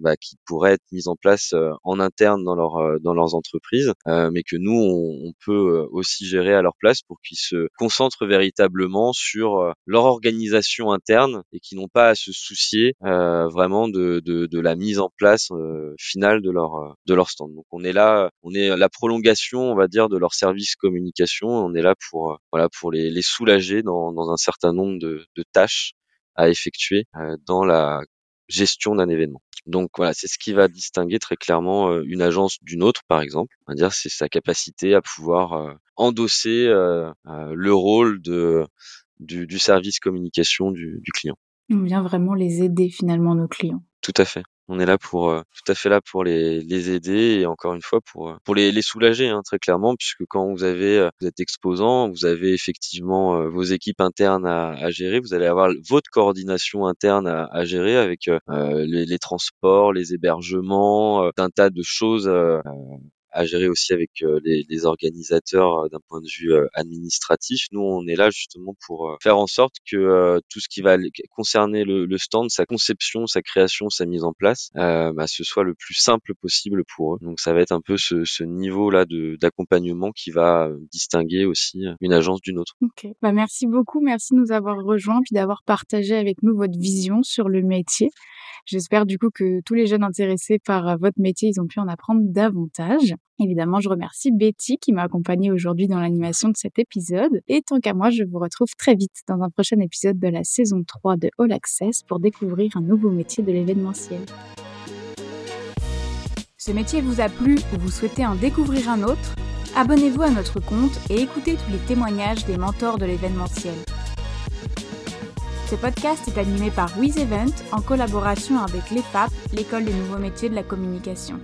bah, 0.00 0.16
qui 0.16 0.36
pourraient 0.46 0.72
être 0.74 0.92
mis 0.92 1.08
en 1.08 1.16
place 1.16 1.54
en 1.84 2.00
interne 2.00 2.44
dans 2.44 2.54
leur 2.54 3.00
dans 3.00 3.14
leurs 3.14 3.34
entreprises, 3.34 3.92
mais 4.06 4.42
que 4.42 4.56
nous 4.56 4.72
on, 4.72 5.28
on, 5.28 5.32
peut 5.44 5.86
aussi 5.90 6.26
gérer 6.26 6.54
à 6.54 6.62
leur 6.62 6.76
place 6.78 7.02
pour 7.02 7.20
qu'ils 7.26 7.38
se 7.38 7.68
concentrent 7.78 8.26
véritablement 8.26 9.12
sur 9.12 9.74
leur 9.86 10.04
organisation 10.04 10.92
interne 10.92 11.42
et 11.52 11.60
qui 11.60 11.76
n'ont 11.76 11.88
pas 11.88 12.10
à 12.10 12.14
se 12.14 12.32
soucier 12.32 12.94
vraiment 13.00 13.88
de, 13.88 14.20
de, 14.24 14.46
de, 14.46 14.60
la 14.60 14.76
mise 14.76 14.98
en 14.98 15.10
place 15.16 15.48
finale 15.98 16.42
de 16.42 16.50
leur 16.50 16.96
de 17.06 17.14
leur 17.14 17.30
stand. 17.30 17.54
Donc 17.54 17.66
on 17.70 17.84
est 17.84 17.92
là, 17.92 18.30
on 18.42 18.54
est 18.54 18.76
la 18.76 18.88
prolongation, 18.88 19.60
on 19.70 19.74
va 19.74 19.88
dire, 19.88 20.08
de 20.08 20.16
leur 20.18 20.34
service 20.34 20.76
communication. 20.76 21.48
On 21.48 21.74
est 21.74 21.82
là 21.82 21.94
pour 22.10 22.38
voilà 22.52 22.68
pour 22.68 22.92
les, 22.92 23.10
les 23.10 23.22
soulager 23.22 23.82
dans, 23.82 24.12
dans 24.12 24.30
un 24.30 24.36
certain 24.36 24.72
nombre 24.72 24.98
de 24.98 25.24
tâches 25.52 25.92
à 26.34 26.48
effectuer 26.48 27.04
dans 27.46 27.64
la 27.64 28.00
gestion 28.48 28.94
d'un 28.94 29.08
événement. 29.08 29.42
Donc 29.66 29.90
voilà, 29.96 30.12
c'est 30.12 30.26
ce 30.26 30.38
qui 30.38 30.52
va 30.52 30.68
distinguer 30.68 31.18
très 31.18 31.36
clairement 31.36 32.00
une 32.02 32.22
agence 32.22 32.58
d'une 32.62 32.82
autre, 32.82 33.02
par 33.06 33.20
exemple. 33.20 33.54
On 33.66 33.72
va 33.72 33.76
dire 33.76 33.92
c'est 33.92 34.08
sa 34.08 34.28
capacité 34.28 34.94
à 34.94 35.00
pouvoir 35.00 35.76
endosser 35.96 36.66
le 36.66 37.72
rôle 37.72 38.20
de 38.22 38.66
du, 39.20 39.46
du 39.46 39.58
service 39.58 40.00
communication 40.00 40.72
du, 40.72 41.00
du 41.00 41.12
client. 41.12 41.36
On 41.70 41.82
vient 41.84 42.02
vraiment 42.02 42.34
les 42.34 42.62
aider 42.62 42.90
finalement 42.90 43.34
nos 43.34 43.48
clients. 43.48 43.84
Tout 44.00 44.14
à 44.16 44.24
fait 44.24 44.42
on 44.72 44.80
est 44.80 44.86
là 44.86 44.96
pour 44.96 45.28
euh, 45.30 45.42
tout 45.54 45.70
à 45.70 45.74
fait 45.74 45.90
là 45.90 46.00
pour 46.00 46.24
les, 46.24 46.60
les 46.62 46.90
aider 46.90 47.40
et 47.40 47.46
encore 47.46 47.74
une 47.74 47.82
fois 47.82 48.00
pour 48.00 48.30
euh, 48.30 48.36
pour 48.44 48.54
les, 48.54 48.72
les 48.72 48.80
soulager 48.82 49.28
hein, 49.28 49.42
très 49.44 49.58
clairement 49.58 49.94
puisque 49.96 50.24
quand 50.28 50.50
vous 50.50 50.64
avez 50.64 50.98
euh, 50.98 51.10
vous 51.20 51.26
êtes 51.26 51.40
exposant 51.40 52.08
vous 52.08 52.24
avez 52.24 52.54
effectivement 52.54 53.48
vos 53.50 53.62
équipes 53.62 54.00
internes 54.00 54.46
à, 54.46 54.70
à, 54.70 54.90
gérer 54.90 55.20
vous 55.20 55.34
allez 55.34 55.46
avoir 55.46 55.70
votre 55.88 56.10
coordination 56.10 56.86
interne 56.86 57.26
à, 57.26 57.44
à 57.52 57.64
gérer 57.64 57.96
avec 57.96 58.30
les, 58.48 59.04
les, 59.04 59.18
transports 59.18 59.92
les 59.92 60.14
hébergements 60.14 61.30
un 61.36 61.50
tas 61.50 61.70
de 61.70 61.82
choses 61.84 62.30
à 63.32 63.44
gérer 63.44 63.68
aussi 63.68 63.92
avec 63.92 64.10
euh, 64.22 64.40
les, 64.44 64.64
les, 64.68 64.84
organisateurs 64.84 65.84
euh, 65.84 65.88
d'un 65.88 66.00
point 66.08 66.20
de 66.20 66.28
vue 66.28 66.52
euh, 66.52 66.66
administratif. 66.74 67.66
Nous, 67.72 67.80
on 67.80 68.06
est 68.06 68.14
là 68.14 68.30
justement 68.30 68.74
pour 68.86 69.16
faire 69.22 69.38
en 69.38 69.46
sorte 69.46 69.76
que 69.90 70.40
tout 70.50 70.60
ce 70.60 70.68
qui 70.68 70.82
va 70.82 70.96
concerner 71.30 71.84
le, 71.84 72.04
le, 72.04 72.18
stand, 72.18 72.50
sa 72.50 72.66
conception, 72.66 73.26
sa 73.26 73.42
création, 73.42 73.88
sa 73.88 74.06
mise 74.06 74.24
en 74.24 74.32
place, 74.32 74.70
bah, 74.74 75.26
ce 75.26 75.44
soit 75.44 75.64
le 75.64 75.74
plus 75.74 75.94
simple 75.94 76.34
possible 76.34 76.82
pour 76.94 77.14
eux. 77.14 77.18
Donc, 77.20 77.40
ça 77.40 77.52
va 77.52 77.60
être 77.60 77.72
un 77.72 77.80
peu 77.80 77.96
ce, 77.96 78.24
ce 78.24 78.44
niveau-là 78.44 79.04
d'accompagnement 79.40 80.10
qui 80.12 80.30
va 80.30 80.70
distinguer 80.92 81.44
aussi 81.44 81.84
une 82.00 82.12
agence 82.12 82.40
d'une 82.40 82.58
autre. 82.58 82.74
Ok. 82.82 83.10
Bah, 83.22 83.32
merci 83.32 83.66
beaucoup. 83.66 84.00
Merci 84.00 84.34
de 84.34 84.40
nous 84.40 84.52
avoir 84.52 84.76
rejoints 84.84 85.20
puis 85.22 85.34
d'avoir 85.34 85.62
partagé 85.64 86.14
avec 86.14 86.42
nous 86.42 86.56
votre 86.56 86.78
vision 86.78 87.22
sur 87.22 87.48
le 87.48 87.62
métier. 87.62 88.10
J'espère 88.64 89.06
du 89.06 89.18
coup 89.18 89.30
que 89.34 89.60
tous 89.64 89.74
les 89.74 89.86
jeunes 89.86 90.04
intéressés 90.04 90.60
par 90.60 90.96
votre 90.98 91.20
métier, 91.20 91.48
ils 91.48 91.60
ont 91.60 91.66
pu 91.66 91.80
en 91.80 91.88
apprendre 91.88 92.20
davantage. 92.24 93.14
Évidemment, 93.40 93.80
je 93.80 93.88
remercie 93.88 94.30
Betty 94.30 94.78
qui 94.78 94.92
m'a 94.92 95.02
accompagnée 95.02 95.50
aujourd'hui 95.50 95.88
dans 95.88 95.98
l'animation 95.98 96.48
de 96.48 96.56
cet 96.56 96.78
épisode. 96.78 97.40
Et 97.48 97.62
tant 97.62 97.80
qu'à 97.80 97.92
moi, 97.92 98.10
je 98.10 98.22
vous 98.22 98.38
retrouve 98.38 98.68
très 98.78 98.94
vite 98.94 99.22
dans 99.26 99.42
un 99.42 99.50
prochain 99.50 99.80
épisode 99.80 100.18
de 100.18 100.28
la 100.28 100.44
saison 100.44 100.84
3 100.86 101.16
de 101.16 101.30
All 101.38 101.52
Access 101.52 102.04
pour 102.04 102.20
découvrir 102.20 102.70
un 102.76 102.82
nouveau 102.82 103.10
métier 103.10 103.42
de 103.42 103.50
l'événementiel. 103.50 104.20
Ce 106.56 106.70
métier 106.70 107.00
vous 107.00 107.20
a 107.20 107.28
plu 107.28 107.56
ou 107.74 107.80
vous 107.80 107.90
souhaitez 107.90 108.24
en 108.24 108.36
découvrir 108.36 108.88
un 108.88 109.02
autre? 109.02 109.34
Abonnez-vous 109.74 110.22
à 110.22 110.30
notre 110.30 110.60
compte 110.60 111.00
et 111.10 111.20
écoutez 111.20 111.56
tous 111.56 111.72
les 111.72 111.78
témoignages 111.88 112.44
des 112.44 112.58
mentors 112.58 112.98
de 112.98 113.06
l'événementiel. 113.06 113.74
Ce 115.72 115.76
podcast 115.76 116.28
est 116.28 116.38
animé 116.38 116.70
par 116.70 116.90
WizEvent 116.98 117.50
en 117.72 117.80
collaboration 117.80 118.58
avec 118.58 118.90
l'EFAP, 118.90 119.30
l'école 119.54 119.86
des 119.86 119.94
nouveaux 119.94 120.18
métiers 120.18 120.50
de 120.50 120.54
la 120.54 120.62
communication. 120.62 121.40